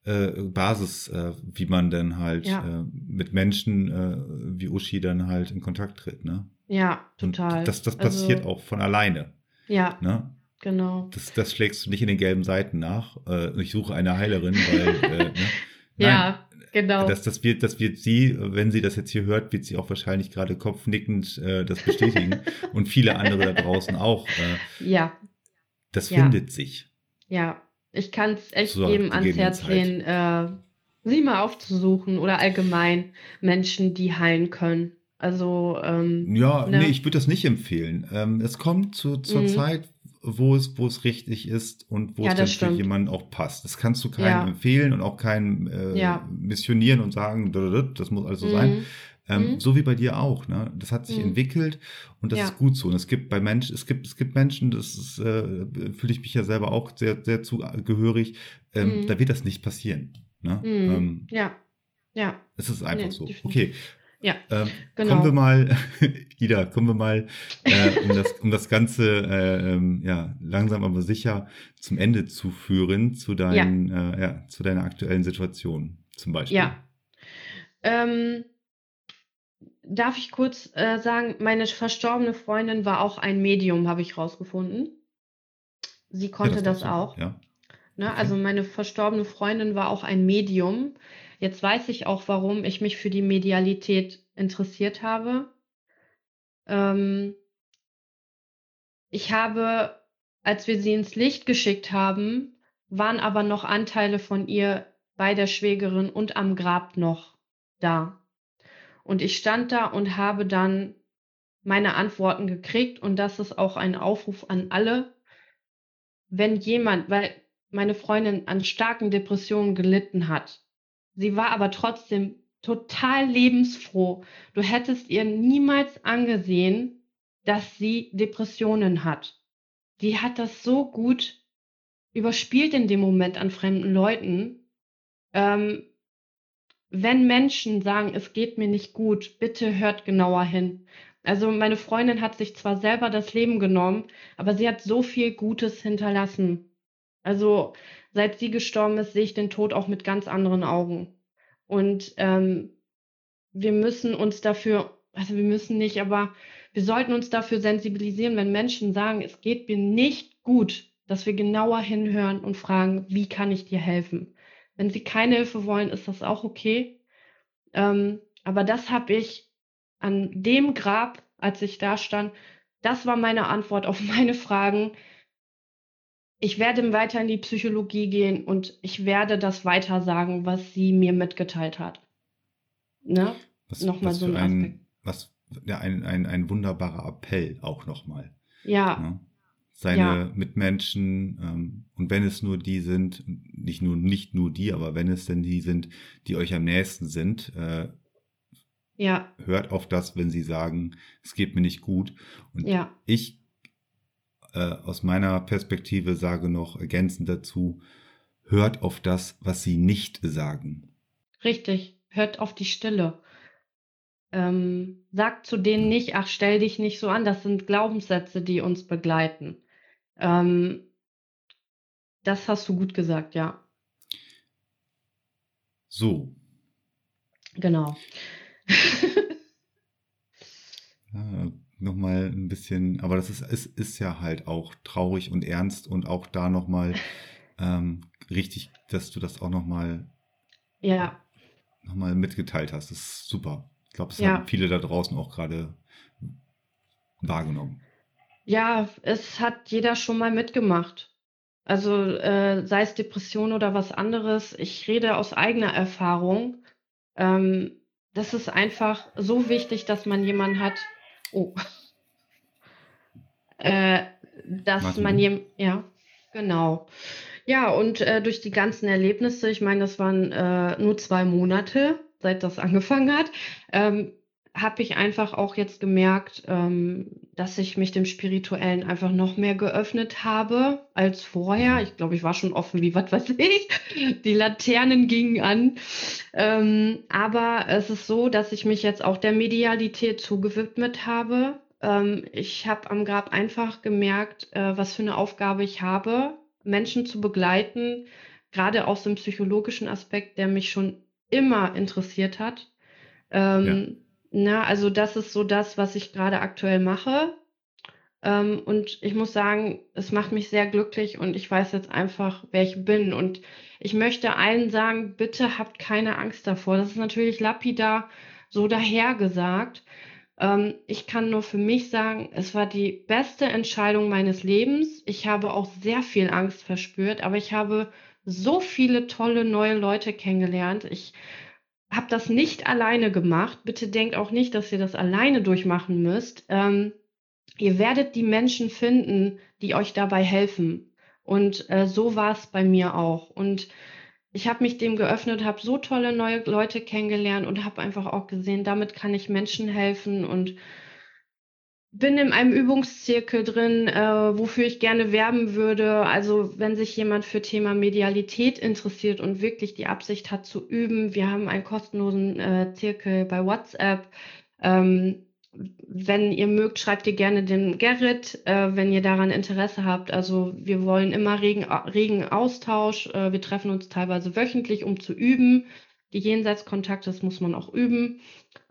[0.04, 2.64] äh, Basis, äh, wie man dann halt Ja.
[2.64, 4.18] äh, mit Menschen äh,
[4.60, 6.46] wie Uschi dann halt in Kontakt tritt, ne?
[6.68, 7.64] ja, Und total.
[7.64, 9.34] Das, das Also, passiert auch von alleine,
[9.68, 10.30] Ja, ne?
[10.62, 11.10] genau.
[11.14, 13.18] Das, das schlägst du nicht in den gelben Seiten nach.
[13.58, 15.34] Ich suche eine Heilerin, weil ne?
[15.98, 16.50] Nein, Ja,
[16.82, 17.08] genau.
[17.08, 19.90] Das, das, wird, das wird sie, wenn sie das jetzt hier hört, wird sie auch
[19.90, 22.42] wahrscheinlich gerade kopfnickend äh, das bestätigen.
[22.74, 24.28] Und viele andere da draußen auch.
[24.28, 25.18] Äh, Ja,
[25.92, 26.22] das Ja.
[26.22, 26.92] findet sich.
[27.28, 27.62] ja.
[27.98, 30.50] Ich kann es echt jedem ans Herz legen, äh,
[31.06, 34.92] sie mal aufzusuchen oder allgemein Menschen, die heilen können.
[35.18, 36.80] Also, ähm, Ja, Ne?
[36.80, 38.06] nee, ich würde das nicht empfehlen.
[38.12, 39.48] Ähm, es kommt zu, zur Mhm.
[39.48, 39.88] Zeit,
[40.26, 43.64] wo es, wo es richtig ist und wo Ja, es dann für jemanden auch passt.
[43.66, 44.48] Das kannst du keinem Ja.
[44.50, 46.28] empfehlen und auch keinem äh, Ja.
[46.32, 47.52] missionieren und sagen,
[47.96, 48.70] das muss alles so sein.
[48.72, 48.86] mhm,
[49.28, 49.60] Ähm, Mhm.
[49.60, 50.48] So wie bei dir auch.
[50.48, 50.72] Ne?
[50.76, 51.30] Das hat sich Mhm.
[51.30, 51.80] entwickelt
[52.22, 52.46] und das Ja.
[52.46, 52.88] ist gut so.
[52.90, 56.22] Und es gibt bei Menschen, es gibt, es gibt Menschen, das ist, äh, fühle ich
[56.22, 58.36] mich ja selber auch sehr, sehr zugehörig.
[58.74, 59.08] Ähm, Mhm.
[59.08, 60.14] Da wird das nicht passieren.
[60.42, 60.60] Ne?
[60.64, 60.92] mhm.
[60.92, 61.56] Ähm, ja,
[62.14, 63.26] ja, es ist einfach Nee, so.
[63.44, 63.74] Okay.
[64.22, 65.10] Ja, Ähm, genau.
[65.10, 65.78] Kommen wir mal,
[66.40, 67.28] Ida, kommen wir mal,
[67.64, 71.48] äh, um, das, um das Ganze äh, ähm, ja, langsam aber sicher
[71.80, 76.58] zum Ende zu führen, zu, deinen, Äh, ja, zu deiner aktuellen Situation zum Beispiel.
[76.58, 76.76] Ja.
[77.84, 78.46] Ähm,
[79.84, 84.90] darf ich kurz äh, sagen, meine verstorbene Freundin war auch ein Medium, habe ich rausgefunden.
[86.10, 86.92] Sie Ja, konnte das, darfst du.
[86.92, 87.18] auch.
[87.18, 87.36] Ja.
[87.98, 88.08] Ne?
[88.08, 88.16] Okay.
[88.18, 90.96] Also meine verstorbene Freundin war auch ein Medium.
[91.40, 95.54] Jetzt weiß ich auch, warum ich mich für die Medialität interessiert habe.
[96.68, 97.36] Ähm,
[99.10, 100.02] ich habe,
[100.44, 102.58] als wir sie ins Licht geschickt haben,
[102.88, 104.86] waren aber noch Anteile von ihr
[105.16, 107.38] bei der Schwägerin und am Grab noch
[107.80, 108.22] da.
[109.04, 110.96] Und ich stand da und habe dann
[111.64, 115.16] meine Antworten gekriegt und das ist auch ein Aufruf an alle,
[116.28, 117.34] wenn jemand, weil
[117.70, 120.65] meine Freundin an starken Depressionen gelitten hat,
[121.16, 124.24] sie war aber trotzdem total lebensfroh.
[124.54, 127.04] Du hättest ihr niemals angesehen,
[127.44, 129.40] dass sie Depressionen hat.
[130.02, 131.42] Die hat das so gut
[132.14, 134.70] überspielt in dem Moment an fremden Leuten.
[135.34, 135.84] Ähm,
[136.90, 140.88] wenn Menschen sagen, es geht mir nicht gut, bitte hört genauer hin.
[141.24, 144.06] Also meine Freundin hat sich zwar selber das Leben genommen,
[144.38, 146.72] aber sie hat so viel Gutes hinterlassen.
[147.24, 147.74] Also
[148.16, 151.14] seit sie gestorben ist, sehe ich den Tod auch mit ganz anderen Augen.
[151.68, 152.70] Und ähm,
[153.52, 156.34] wir müssen uns dafür, also wir müssen nicht, aber
[156.72, 161.34] wir sollten uns dafür sensibilisieren, wenn Menschen sagen, es geht mir nicht gut, dass wir
[161.34, 164.34] genauer hinhören und fragen, wie kann ich dir helfen?
[164.78, 167.02] Wenn sie keine Hilfe wollen, ist das auch okay.
[167.74, 169.50] Ähm, aber das habe ich
[170.00, 172.32] an dem Grab, als ich da stand,
[172.82, 174.94] das war meine Antwort auf meine Fragen.
[176.40, 180.92] Ich werde weiter in die Psychologie gehen und ich werde das weiter sagen, was sie
[180.92, 182.02] mir mitgeteilt hat.
[183.04, 183.36] Ne?
[183.70, 184.80] Was, nochmal was so ein, Aspekt.
[185.04, 185.36] Was,
[185.66, 188.34] ja, ein, ein, ein wunderbarer Appell auch nochmal.
[188.64, 189.00] Ja.
[189.00, 189.20] Ne?
[189.72, 190.32] Seine ja.
[190.34, 195.10] Mitmenschen, ähm, und wenn es nur die sind, nicht nur, nicht nur die, aber wenn
[195.10, 195.90] es denn die sind,
[196.28, 197.90] die euch am nächsten sind, äh,
[198.98, 199.34] ja.
[199.44, 202.14] hört auf das, wenn sie sagen, es geht mir nicht gut.
[202.54, 202.92] Und ja.
[203.06, 203.45] ich
[204.56, 207.82] äh, aus meiner Perspektive sage noch ergänzend dazu,
[208.46, 210.96] hört auf das, was sie nicht sagen.
[211.44, 213.22] Richtig, hört auf die Stille.
[214.32, 217.26] Ähm, sagt zu denen nicht, ach, stell dich nicht so an.
[217.26, 219.58] Das sind Glaubenssätze, die uns begleiten.
[220.18, 220.84] Ähm,
[222.24, 223.64] das hast du gut gesagt, ja.
[225.88, 226.34] So.
[227.54, 227.96] Genau.
[231.14, 235.88] ja, nochmal ein bisschen, aber das ist, ist, ist ja halt auch traurig und ernst
[235.88, 236.96] und auch da nochmal
[237.60, 240.08] ähm, richtig, dass du das auch nochmal
[240.80, 241.20] ja.
[241.84, 242.92] noch mitgeteilt hast.
[242.92, 243.70] Das ist super.
[243.88, 244.34] Ich glaube, das ja.
[244.34, 245.74] haben viele da draußen auch gerade
[247.22, 247.82] wahrgenommen.
[248.44, 251.12] Ja, es hat jeder schon mal mitgemacht.
[251.64, 254.54] Also äh, sei es Depression oder was anderes.
[254.60, 256.64] Ich rede aus eigener Erfahrung.
[257.16, 257.72] Ähm,
[258.14, 260.78] das ist einfach so wichtig, dass man jemanden hat.
[261.36, 261.54] Oh.
[263.58, 264.04] Äh,
[264.46, 265.04] dass Martin.
[265.04, 265.46] man jemanden.
[265.58, 265.84] Ja,
[266.34, 266.88] genau.
[267.46, 272.00] Ja, und äh, durch die ganzen Erlebnisse, ich meine, das waren äh, nur zwei Monate,
[272.20, 273.32] seit das angefangen hat,
[273.72, 274.14] ähm,
[274.56, 279.54] habe ich einfach auch jetzt gemerkt, ähm, dass ich mich dem Spirituellen einfach noch mehr
[279.54, 281.82] geöffnet habe als vorher.
[281.82, 283.68] Ich glaube, ich war schon offen wie was weiß ich.
[284.24, 285.76] Die Laternen gingen an.
[286.34, 291.60] Ähm, aber es ist so, dass ich mich jetzt auch der Medialität zugewidmet habe.
[291.82, 296.34] Ähm, ich habe am Grab einfach gemerkt, äh, was für eine Aufgabe ich habe,
[296.64, 298.08] Menschen zu begleiten,
[298.54, 302.72] gerade aus dem psychologischen Aspekt, der mich schon immer interessiert hat.
[303.32, 303.98] Ähm,
[304.36, 307.34] na, also das ist so das, was ich gerade aktuell mache.
[308.22, 312.44] Ähm, und ich muss sagen, es macht mich sehr glücklich und ich weiß jetzt einfach,
[312.52, 313.14] wer ich bin.
[313.14, 313.42] Und
[313.80, 316.76] ich möchte allen sagen, bitte habt keine Angst davor.
[316.76, 318.10] Das ist natürlich lapidar
[318.50, 319.84] so dahergesagt.
[320.38, 325.02] Ähm, ich kann nur für mich sagen, es war die beste Entscheidung meines Lebens.
[325.06, 327.90] Ich habe auch sehr viel Angst verspürt, aber ich habe
[328.26, 330.84] so viele tolle neue Leute kennengelernt.
[330.84, 331.14] Ich
[331.96, 333.60] habe das nicht alleine gemacht.
[333.64, 336.46] Bitte denkt auch nicht, dass ihr das alleine durchmachen müsst.
[336.50, 336.94] Ähm,
[337.58, 340.94] ihr werdet die Menschen finden, die euch dabei helfen.
[341.24, 343.30] Und äh, so war es bei mir auch.
[343.30, 343.68] Und
[344.32, 348.28] ich habe mich dem geöffnet, habe so tolle neue Leute kennengelernt und habe einfach auch
[348.28, 350.56] gesehen, damit kann ich Menschen helfen und
[351.98, 356.06] bin in einem Übungszirkel drin, äh, wofür ich gerne werben würde.
[356.06, 361.16] Also wenn sich jemand für Thema Medialität interessiert und wirklich die Absicht hat zu üben,
[361.16, 364.08] wir haben einen kostenlosen äh, Zirkel bei WhatsApp.
[364.62, 365.26] Ähm,
[365.88, 370.12] wenn ihr mögt, schreibt ihr gerne den Gerrit, äh, wenn ihr daran Interesse habt.
[370.12, 373.08] Also wir wollen immer regen, regen Austausch.
[373.08, 375.68] Äh, wir treffen uns teilweise wöchentlich, um zu üben.
[376.12, 378.20] Die Jenseitskontakte, das muss man auch üben.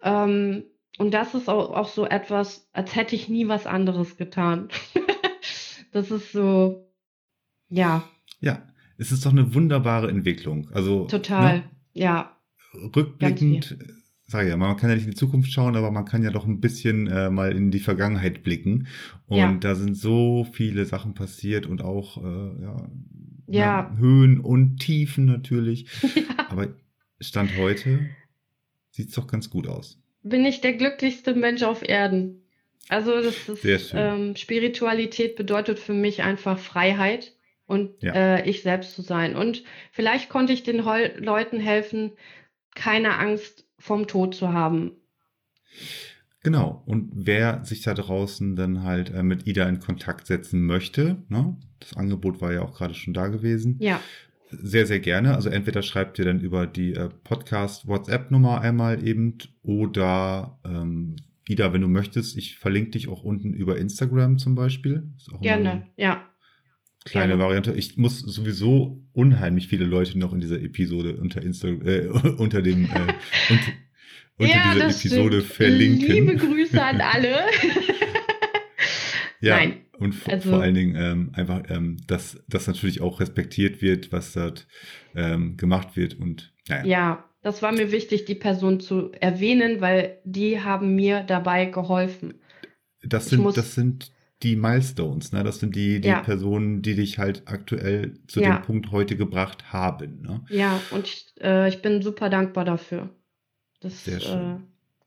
[0.03, 0.65] Ähm,
[0.99, 4.69] und das ist auch, auch so etwas, als hätte ich nie was anderes getan.
[5.93, 6.89] das ist so,
[7.69, 8.09] ja.
[8.41, 8.63] Ja,
[8.97, 10.71] es ist doch eine wunderbare Entwicklung.
[10.73, 11.65] Also total, ne?
[11.95, 12.37] ja.
[12.75, 13.77] Rückblickend,
[14.27, 16.31] sage ich ja, man kann ja nicht in die Zukunft schauen, aber man kann ja
[16.31, 18.87] doch ein bisschen äh, mal in die Vergangenheit blicken.
[19.27, 19.55] Und ja.
[19.55, 22.77] da sind so viele Sachen passiert und auch äh, ja,
[23.47, 23.61] ja.
[23.61, 25.89] ja, Höhen und Tiefen natürlich.
[26.15, 26.51] Ja.
[26.51, 26.69] Aber
[27.21, 28.07] Stand heute
[28.91, 32.43] sieht es doch ganz gut aus bin ich der glücklichste Mensch auf Erden.
[32.89, 37.33] Also das ist ähm, Spiritualität bedeutet für mich einfach Freiheit
[37.67, 38.13] und ja.
[38.13, 39.37] äh, ich selbst zu sein.
[39.37, 42.13] Und vielleicht konnte ich den Hol Leuten helfen,
[42.75, 44.93] keine Angst vom Tod zu haben.
[46.43, 46.83] Genau.
[46.85, 51.57] Und wer sich da draußen dann halt äh, mit Ida in Kontakt setzen möchte, ne?
[51.81, 53.79] das Angebot war ja auch gerade schon da gewesen.
[53.81, 54.01] Ja
[54.51, 55.35] sehr, sehr gerne.
[55.35, 61.17] Also entweder schreibt ihr dann über die äh, Podcast-WhatsApp-Nummer einmal eben oder ähm,
[61.49, 65.11] Ida, wenn du möchtest, ich verlinke dich auch unten über Instagram zum Beispiel.
[65.41, 66.27] gerne, ja.
[67.05, 67.43] Kleine Gerne.
[67.43, 67.73] Variante.
[67.75, 72.07] Ich muss sowieso unheimlich viele Leute noch in dieser Episode unter Instagram, äh,
[72.39, 72.89] unter dem, äh,
[73.51, 73.59] unter,
[74.39, 75.53] unter ja, dieser Episode stimmt.
[75.53, 76.09] verlinken.
[76.09, 77.31] Liebe Grüße an alle.
[79.41, 79.84] ja, Nein.
[79.99, 84.13] Und vor, Also- vor allen Dingen ähm, einfach, ähm, dass das natürlich auch respektiert wird,
[84.13, 84.67] was dort
[85.15, 86.15] ähm, gemacht wird.
[86.19, 91.23] Und naja, Ja, das war mir wichtig, die Person zu erwähnen, weil die haben mir
[91.23, 92.35] dabei geholfen.
[93.03, 94.13] das sind, muss- das sind
[94.43, 95.45] die Milestones, ne?
[95.45, 96.21] Das sind die, die Ja.
[96.21, 98.57] Personen, die dich halt aktuell zu Ja.
[98.59, 100.23] dem Punkt heute gebracht haben.
[100.23, 100.45] Ne?
[100.51, 103.11] Ja, und ich, äh, ich bin super dankbar dafür.
[103.81, 104.57] Das Sehr äh,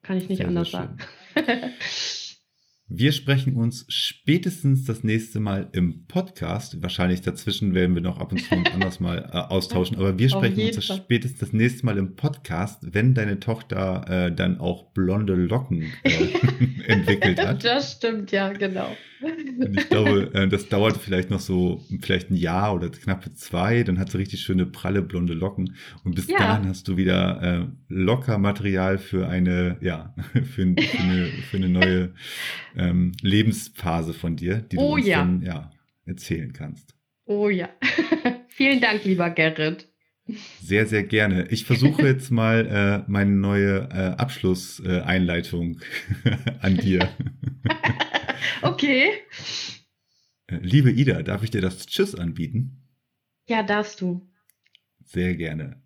[0.04, 0.80] kann ich nicht Sehr, sehr anders schön.
[0.80, 0.98] sagen.
[2.90, 6.82] Wir sprechen uns spätestens das nächste Mal im Podcast.
[6.82, 9.98] Wahrscheinlich dazwischen werden wir noch ab und zu uns anders mal äh, austauschen.
[9.98, 14.32] Aber wir sprechen uns das spätestens das nächste Mal im Podcast, wenn deine Tochter äh,
[14.34, 16.30] dann auch blonde Locken äh,
[16.88, 17.66] entwickelt hat.
[17.66, 18.96] Das stimmt, ja, genau.
[19.22, 23.84] Und ich glaube, äh, das dauert vielleicht noch so, vielleicht ein Jahr oder knappe zwei.
[23.84, 25.76] Dann hat sie richtig schöne, pralle, blonde Locken.
[26.04, 26.38] Und bis Ja.
[26.40, 30.14] dahin hast du wieder äh, locker Material für eine, ja,
[30.54, 32.14] für, ein- für, eine, für eine neue
[32.78, 35.18] ähm, Lebensphase von dir, die du Oh uns ja.
[35.20, 35.72] dann ja,
[36.06, 36.94] erzählen kannst.
[37.26, 37.70] Oh ja.
[38.50, 39.88] Vielen Dank, lieber Gerrit.
[40.62, 41.48] Sehr, sehr gerne.
[41.52, 45.80] Ich versuche jetzt mal äh, meine neue äh, Abschlusseinleitung
[46.26, 47.10] äh, an dir.
[48.62, 49.10] Okay.
[50.48, 52.84] Äh, Liebe Ida, darf ich dir das Tschüss anbieten?
[53.48, 54.28] Ja, darfst du.
[55.04, 55.82] Sehr gerne.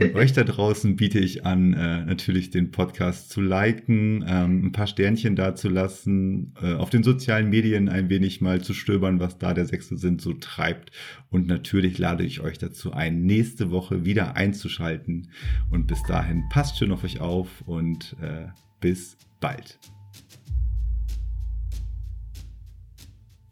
[0.00, 4.72] Und euch da draußen biete ich an, äh, natürlich den Podcast zu liken, ähm, ein
[4.72, 9.54] paar Sternchen dazulassen, äh, auf den sozialen Medien ein wenig mal zu stöbern, was da
[9.54, 10.90] der sechste Sinn so treibt.
[11.30, 15.30] Und natürlich lade ich euch dazu ein, nächste Woche wieder einzuschalten.
[15.70, 18.48] Und bis dahin passt schön auf euch auf und äh,
[18.80, 19.78] bis bald.